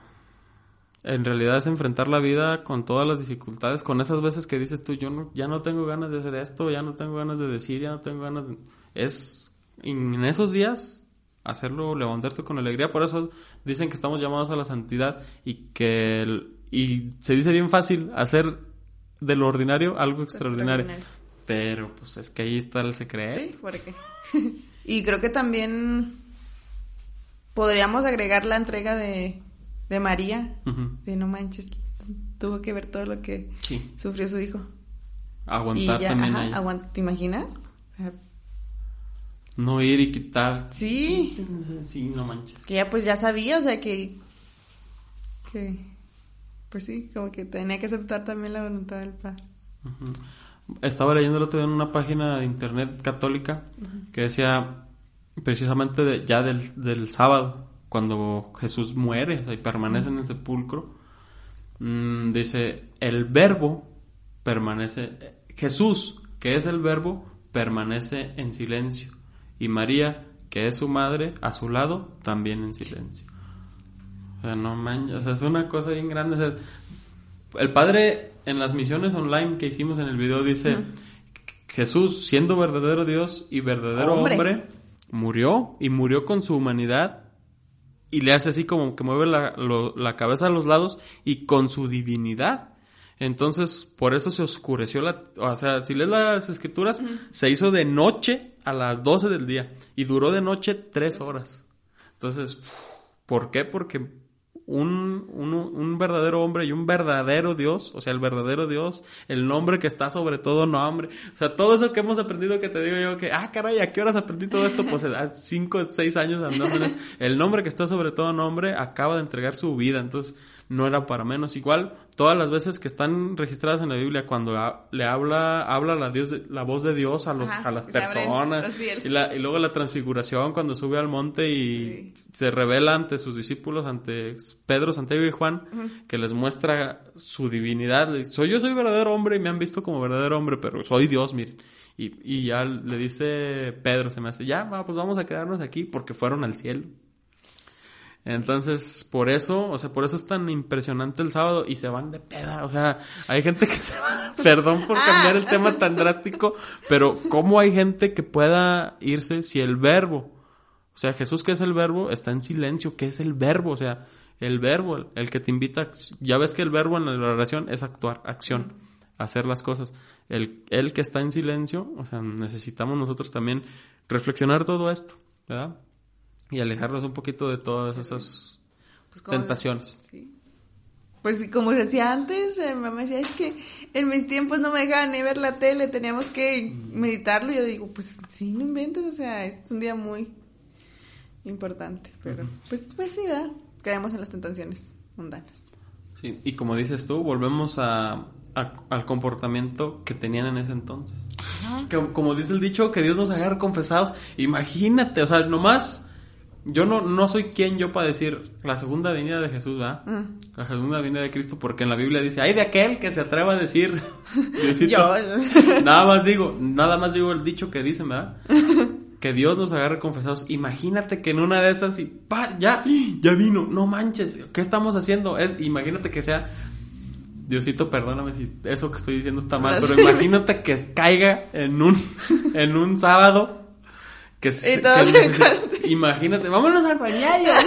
[1.04, 4.84] en realidad es enfrentar la vida con todas las dificultades, con esas veces que dices
[4.84, 7.48] tú, yo no, ya no tengo ganas de hacer esto, ya no tengo ganas de
[7.48, 8.58] decir, ya no tengo ganas de...
[8.94, 11.02] Es en esos días
[11.44, 13.32] hacerlo, levantarte con alegría, por eso
[13.66, 16.22] dicen que estamos llamados a la santidad y que...
[16.22, 18.58] el- y se dice bien fácil hacer
[19.22, 20.86] de lo ordinario algo extraordinario.
[20.86, 21.22] Extraordinario.
[21.46, 23.40] Pero pues es que ahí está el secreto.
[23.40, 23.94] Sí, ¿por qué?
[24.86, 26.16] y creo que también
[27.54, 29.42] podríamos agregar la entrega de,
[29.90, 30.56] de María.
[31.06, 31.70] De no manches,
[32.38, 33.92] tuvo que ver todo lo que Sí.
[33.98, 34.62] sufrió su hijo.
[35.46, 37.46] Aguantar y ya, también ajá, aguant- ¿te imaginas?
[37.94, 38.14] O sea,
[39.58, 40.70] No ir y quitar.
[40.72, 41.36] sí,
[41.84, 42.58] Sí, no manches.
[42.60, 44.16] que ya pues ya sabía, o sea que,
[45.52, 45.78] que,
[46.72, 49.44] pues sí, como que tenía que aceptar también la voluntad del Padre.
[50.82, 53.64] Estaba leyendo el otro día en una página de internet católica
[54.14, 54.86] que decía
[55.44, 60.26] precisamente de- ya del, del sábado, cuando Jesús muere o sea, y permanece en el
[60.26, 60.96] sepulcro,
[61.80, 63.88] mm, dice, el verbo
[64.44, 65.18] permanece,
[65.58, 69.12] Jesús, que es el verbo, permanece en silencio.
[69.60, 73.28] Y María, que es su madre, a su lado, también en silencio.
[74.42, 76.36] O sea, no manches, o sea, es una cosa bien grande.
[76.36, 76.56] o sea,
[77.62, 80.78] el padre en las misiones online que hicimos en el video dice,
[81.68, 84.36] Jesús, siendo verdadero Dios y verdadero Hombre.
[84.36, 84.68] hombre,
[85.12, 87.24] murió y murió con su humanidad
[88.10, 91.46] y le hace así como que mueve la, lo- la cabeza a los lados y
[91.46, 92.70] con su divinidad.
[93.20, 95.26] Entonces, por eso se oscureció la...
[95.38, 99.72] O sea, si lees las escrituras, se hizo de noche a las 12 del día
[99.96, 101.66] y duró de noche tres horas.
[102.14, 102.58] Entonces,
[103.28, 103.64] ¿por qué?
[103.64, 104.21] Porque
[104.72, 109.46] un, un, un verdadero hombre y un verdadero Dios, o sea, el verdadero Dios, el
[109.46, 112.82] nombre que está sobre todo nombre, o sea, todo eso que hemos aprendido que te
[112.82, 114.86] digo yo que, ah, caray, ¿a qué horas aprendí todo esto?
[114.86, 117.00] Pues a cinco, seis años andando en esto.
[117.20, 120.36] El nombre que está sobre todo nombre acaba de entregar su vida, entonces
[120.72, 121.56] no era para menos.
[121.58, 124.54] Igual, todas las veces que están registradas en la Biblia, cuando
[124.92, 128.80] le habla, habla la, Dios la voz de Dios a, los, Ajá, a las personas,
[129.04, 132.30] y, la- y luego la transfiguración cuando sube al monte y Sí.
[132.34, 135.68] se revela ante sus discípulos, ante Pedro, Santiago y Juan,
[136.08, 138.10] que les muestra su divinidad.
[138.12, 140.84] Le dice, soy yo soy verdadero hombre y me han visto como verdadero hombre, pero
[140.84, 141.58] soy Dios, miren.
[141.98, 145.84] Y, y ya le dice Pedro, se me hace, ya, pues vamos a quedarnos aquí
[145.84, 146.84] porque fueron al cielo.
[148.24, 152.12] Entonces, por eso, o sea, por eso es tan impresionante el sábado y se van
[152.12, 152.64] de peda.
[152.66, 156.54] O sea, hay gente que se va, perdón por cambiar el tema tan drástico,
[156.88, 160.32] pero ¿cómo hay gente que pueda irse si el verbo,
[160.94, 163.72] o sea, Jesús que es el verbo, está en silencio, ¿qué es el verbo?
[163.72, 164.08] O sea,
[164.40, 167.70] el verbo, el, que te invita, a- ya ves que el verbo en la oración
[167.70, 168.74] es actuar, acción,
[169.18, 169.94] hacer las cosas.
[170.30, 173.64] El, el que está en silencio, o sea, necesitamos nosotros también
[174.10, 175.16] reflexionar todo esto,
[175.48, 175.78] ¿verdad?
[176.52, 178.60] Y alejarnos un poquito de todas esas
[179.10, 179.98] Pues, tentaciones.
[180.12, 180.36] Sí.
[181.22, 183.54] Pues como se decía antes, eh, mi mamá decía, es que
[183.94, 187.52] en mis tiempos no me dejaban ni ver la tele, teníamos que meditarlo.
[187.54, 190.28] Yo digo, pues sí, no inventes, o sea, es un día muy
[191.46, 192.12] importante.
[192.24, 193.52] Pero, pues, pues sí, ¿verdad?
[193.84, 195.72] Caemos en las tentaciones mundanas.
[196.22, 198.26] Sí, y como dices tú, volvemos a,
[198.56, 201.16] a- al comportamiento que tenían en ese entonces.
[201.90, 204.14] Que, como dice el dicho, que Dios nos agarra confesados.
[204.38, 206.10] Imagínate, o sea, nomás,
[206.66, 210.06] yo no, no soy quien yo para decir la segunda venida de Jesús, ¿verdad?
[210.06, 210.58] Mm.
[210.58, 213.22] La segunda venida de Cristo, porque en la Biblia dice, hay de aquel que se
[213.22, 214.00] atreva a decir,
[214.62, 214.92] Diosito".
[214.92, 215.16] Yo.
[215.84, 218.38] nada más digo, nada más digo el dicho que dicen, ¿verdad?
[219.20, 220.46] que Dios nos agarre confesados.
[220.50, 222.84] Imagínate que en una de esas y pa, ya,
[223.22, 225.38] ya vino, no manches, ¿qué estamos haciendo?
[225.38, 226.52] Es, imagínate que sea,
[227.48, 231.98] Diosito, perdóname si eso que estoy diciendo está mal, pero imagínate que caiga en un,
[232.54, 233.61] en un sábado.
[234.42, 237.52] Que se- Y todos que imagínate, vámonos al bañayo.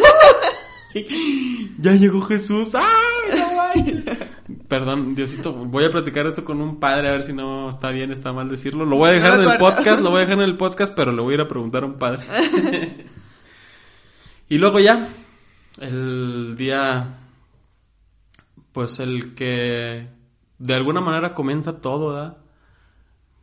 [1.79, 2.71] ya llegó Jesús.
[2.75, 4.13] ¡Ay, no!
[4.69, 8.13] Perdón, Diosito, voy a platicar esto con un padre a ver si no está bien,
[8.13, 8.85] está mal decirlo.
[8.85, 10.95] Lo voy a dejar No en el podcast, lo voy a dejar en el podcast,
[10.95, 12.23] pero le voy a ir a preguntar a un padre.
[14.49, 15.09] y luego ya,
[15.81, 17.19] el día
[18.73, 20.09] pues el que
[20.59, 22.37] de alguna manera comienza todo, ¿verdad?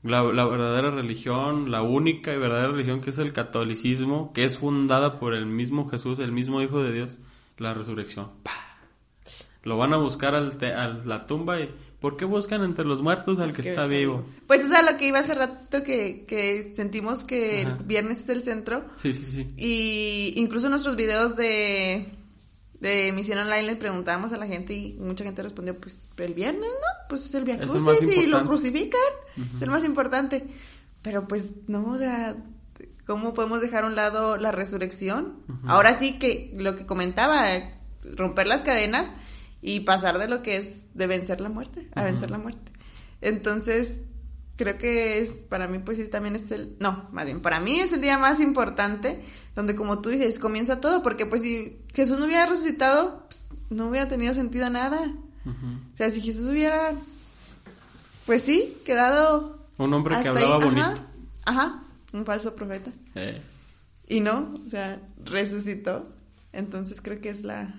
[0.03, 4.57] La, la verdadera religión, la única y verdadera religión que es el catolicismo, que es
[4.57, 7.17] fundada por el mismo Jesús, el mismo Hijo de Dios,
[7.57, 8.31] la resurrección.
[8.41, 8.51] ¡Pah!
[9.63, 11.69] Lo van a buscar al te- a la tumba y
[11.99, 14.25] ¿por qué buscan entre los muertos al que, está vivo?
[14.47, 17.77] Pues es a lo que iba hace rato que, que sentimos que Ajá.
[17.77, 18.83] el viernes es el centro.
[18.97, 19.47] Sí, sí, sí.
[19.55, 22.11] Y incluso nuestros videos de,
[22.81, 26.67] de Misión Online le preguntábamos a la gente y mucha gente respondió, pues el viernes,
[26.67, 27.07] ¿no?
[27.07, 28.99] Pues es el Via Crucis y lo crucifican.
[29.55, 30.47] Es el más importante.
[31.03, 32.35] Pero pues no, o sea,
[33.05, 35.43] ¿cómo podemos dejar a un lado la resurrección?
[35.67, 37.47] Ahora sí que lo que comentaba,
[38.03, 39.13] romper las cadenas
[39.61, 42.71] y pasar de lo que es de vencer la muerte a vencer la muerte.
[43.21, 44.01] Entonces,
[44.55, 47.79] creo que es, para mí, pues sí, también es el, no, más bien, para mí
[47.79, 49.21] es el día más importante,
[49.55, 53.89] donde como tú dices, comienza todo, porque pues si Jesús no hubiera resucitado, pues, no
[53.89, 55.13] hubiera tenido sentido nada.
[55.45, 56.93] O sea, si Jesús hubiera,
[58.25, 59.65] pues sí, quedado...
[59.77, 60.81] Un hombre que hablaba ahí, bonito.
[60.81, 61.03] Ajá,
[61.45, 61.83] ajá,
[62.13, 62.91] un falso profeta.
[63.15, 63.41] Eh,
[64.07, 66.13] Y no, o sea, resucitó.
[66.53, 67.73] Entonces creo que es la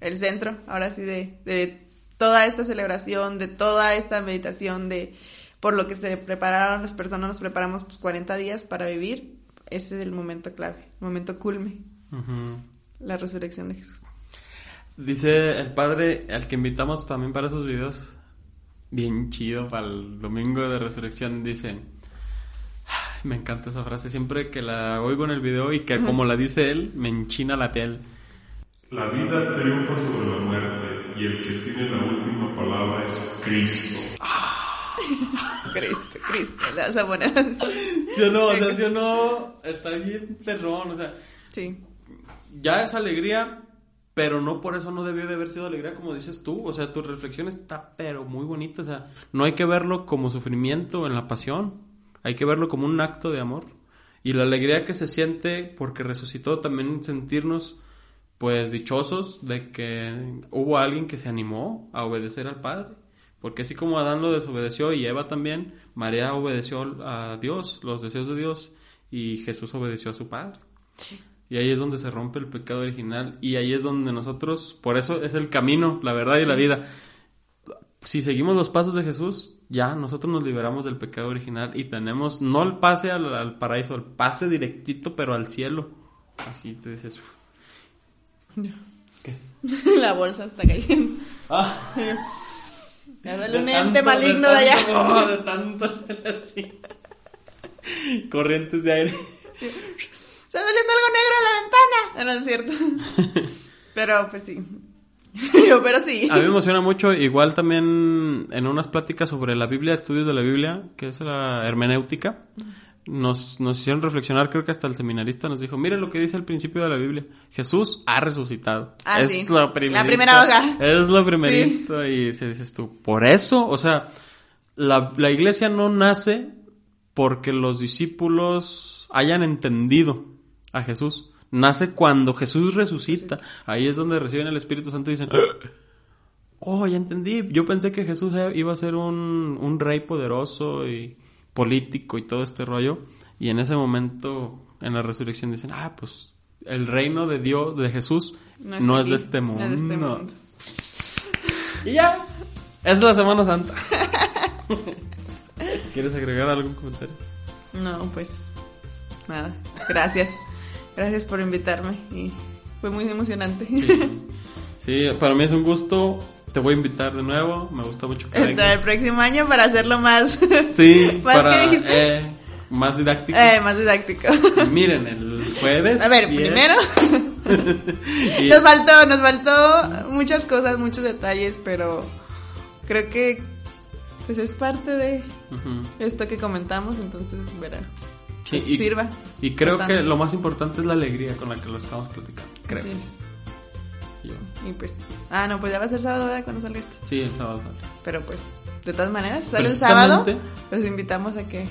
[0.00, 1.88] el centro, ahora sí, de, de
[2.18, 5.14] toda esta celebración, de toda esta meditación, de
[5.60, 9.38] por lo que se prepararon las personas, nos preparamos pues 40 días para vivir.
[9.70, 11.78] Ese es el momento clave, el momento culme,
[13.00, 14.02] la resurrección de Jesús.
[14.96, 18.14] Dice el padre al que invitamos también para esos videos,
[18.90, 24.62] bien chido para el domingo de resurrección, dice, "Ay, me encanta esa frase, siempre que
[24.62, 27.98] la oigo en el video y que como la dice él, me enchina la piel.
[28.90, 30.86] La vida triunfa sobre la muerte
[31.16, 34.00] y el que tiene la última palabra es Cristo.
[35.72, 37.32] Cristo, Cristo, le vas a poner.
[38.16, 38.46] ¿Sí o no?
[38.46, 39.56] O sea, ¿sí o no?
[39.64, 41.14] Está bien terrón, o sea,
[41.52, 41.78] Sí,
[42.60, 43.62] ya es alegría,
[44.14, 46.66] pero no por eso no debió de haber sido alegría como dices tú.
[46.66, 48.82] O sea, tu reflexión está pero muy bonita.
[48.82, 51.74] O sea, no hay que verlo como sufrimiento en la pasión.
[52.22, 53.66] Hay que verlo como un acto de amor.
[54.22, 57.80] Y la alegría que se siente porque resucitó también sentirnos
[58.38, 62.94] pues dichosos de que hubo alguien que se animó a obedecer al Padre.
[63.40, 68.26] Porque así como Adán lo desobedeció y Eva también, María obedeció a Dios, los deseos
[68.26, 68.72] de Dios,
[69.10, 70.58] y Jesús obedeció a su Padre.
[71.50, 73.38] Y ahí es donde se rompe el pecado original.
[73.40, 76.88] Y ahí es donde nosotros, por eso es el camino, la verdad y la vida.
[78.02, 82.40] Si seguimos los pasos de Jesús, ya nosotros nos liberamos del pecado original y tenemos
[82.40, 85.90] no el pase al, al paraíso, el pase directito, pero al cielo.
[86.50, 87.20] Así te dices.
[89.22, 89.36] ¿Qué?
[89.98, 91.20] la bolsa está cayendo.
[91.48, 91.74] Ah,
[93.36, 94.74] sale de un ente maligno de, allá.
[94.76, 96.80] tanto- oh, de tanto hacer así.
[98.30, 99.10] Corrientes de aire.
[99.10, 101.98] Está saliendo algo negro en la ventana.
[102.16, 102.72] No, no es cierto.
[103.94, 104.64] Pero pues sí.
[105.68, 106.28] Yo, pero sí.
[106.30, 110.34] A mí me emociona mucho, igual también en unas pláticas sobre la Biblia, estudios de
[110.34, 112.38] la Biblia, que es la hermenéutica,
[113.08, 116.36] nos, nos hicieron reflexionar, creo que hasta el seminarista nos dijo, mire lo que dice
[116.36, 118.94] al principio de la Biblia, Jesús ha resucitado.
[119.04, 119.46] Ah, es sí.
[119.48, 120.06] lo La primerito.
[120.06, 120.76] primera hoja.
[120.80, 124.06] Es lo primerito y se dices tú, por eso, o sea,
[124.76, 126.50] la, la iglesia no nace
[127.14, 130.26] porque los discípulos hayan entendido
[130.72, 131.30] a Jesús.
[131.50, 133.38] Nace cuando Jesús resucita.
[133.64, 135.30] Ahí es donde reciben el Espíritu Santo y dicen,
[136.60, 137.42] oh, ya entendí.
[137.50, 141.16] Yo pensé que Jesús iba a ser un, un rey poderoso y
[141.58, 143.00] político y todo este rollo.
[143.40, 147.90] Y en ese momento, en la resurrección, dicen, ah, pues el reino de Dios, de
[147.90, 149.64] Jesús, no, es de este mundo.
[149.66, 150.32] No es de este mundo.
[151.84, 152.24] Y ya,
[152.84, 153.74] es la Semana Santa.
[155.94, 157.16] ¿Quieres agregar algún comentario?
[157.72, 158.40] No, pues
[159.26, 159.52] nada.
[159.88, 160.30] Gracias.
[160.96, 162.32] Gracias por invitarme y
[162.80, 163.66] fue muy emocionante.
[164.78, 166.24] Sí, para mí es un gusto.
[166.52, 167.68] Te voy a invitar de nuevo.
[167.72, 170.38] Me gusta mucho que Entrar el próximo año para hacerlo más,
[170.74, 172.16] Sí, más para que dijiste.
[172.18, 172.22] eh,
[172.70, 173.38] más didáctico.
[173.38, 174.28] Eh, más didáctico.
[174.70, 176.02] Miren, el jueves.
[176.02, 176.74] A ver, 10, primero
[178.48, 182.04] nos faltó, nos faltó muchas cosas, muchos detalles, pero
[182.86, 183.42] creo que
[184.26, 185.22] pues es parte de
[185.98, 187.80] esto que comentamos, entonces verá.
[188.44, 189.08] Sí, y, sirva.
[189.42, 190.02] y creo bastante.
[190.02, 192.50] que lo más importante es la alegría con la que lo estamos platicando.
[192.66, 192.84] Creo.
[194.68, 194.96] Y pues,
[195.30, 196.44] ah, no, pues ya va a ser sábado, ¿verdad?
[196.44, 196.94] Cuando salga esto.
[197.04, 197.74] Sí, el sábado sale.
[198.04, 198.40] Pero pues,
[198.84, 200.26] de todas maneras, si sale el sábado,
[200.70, 201.66] los invitamos a que,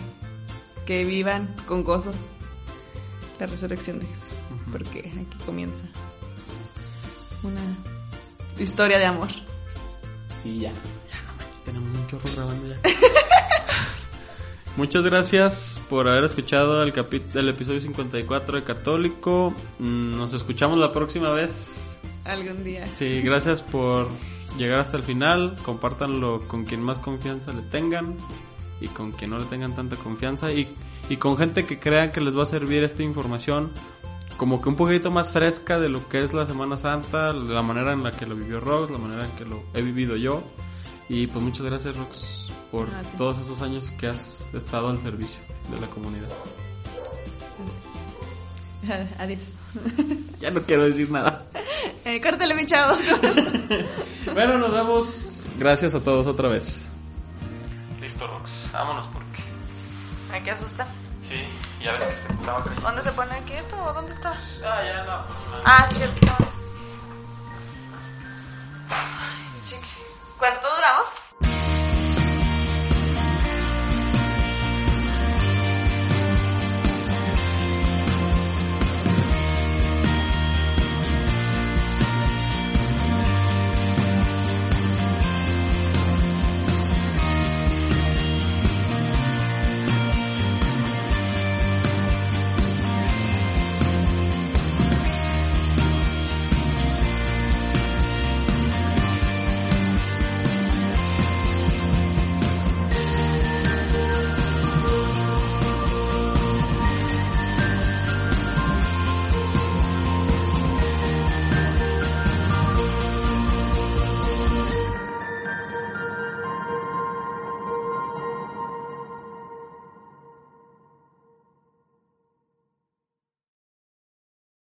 [0.85, 2.11] que vivan con gozo
[3.39, 4.39] la resurrección de Jesús.
[4.71, 5.85] Porque aquí comienza
[7.43, 7.61] una
[8.59, 9.29] historia de amor.
[10.41, 10.71] Sí, ya.
[11.11, 12.77] Ya, no manches, tenemos un chorro grabando ya.
[14.75, 16.93] Muchas gracias por haber escuchado el,
[17.33, 19.53] el episodio 54 de Católico.
[19.79, 21.86] Mm, Nos escuchamos la próxima vez.
[22.27, 22.87] Algún día.
[22.93, 24.09] Sí, gracias por
[24.57, 28.15] llegar hasta el final, compártanlo con quien más confianza le tengan
[28.81, 30.67] y con quien no le tengan tanta confianza y,
[31.09, 33.71] y con gente que crean que les va a servir esta información
[34.37, 37.91] como que un poquito más fresca de lo que es la Semana Santa, la manera
[37.93, 40.43] en la que lo vivió Rox, la manera en que lo he vivido yo.
[41.09, 45.39] Y pues muchas gracias Rox por todos esos años que has estado al servicio
[45.71, 46.29] de la comunidad.
[49.19, 49.53] Adiós.
[50.39, 51.43] Ya no quiero decir nada.
[52.05, 52.95] Eh, córtale, mi chavo.
[54.33, 55.43] Bueno, nos vemos.
[55.57, 56.89] Gracias a todos otra vez.
[57.99, 58.49] Listo, Rox.
[58.71, 59.43] Vámonos porque.
[60.31, 60.87] Ay, qué asusta.
[61.21, 61.43] Sí,
[61.83, 62.81] ya ves que se estaba cayendo.
[62.81, 64.31] ¿Dónde se pone aquí esto o dónde está?
[64.63, 65.23] Ah, ya no.
[65.65, 66.27] Ah, cierto.
[68.89, 69.47] Ay.
[70.37, 71.56] ¿Cuánto duramos?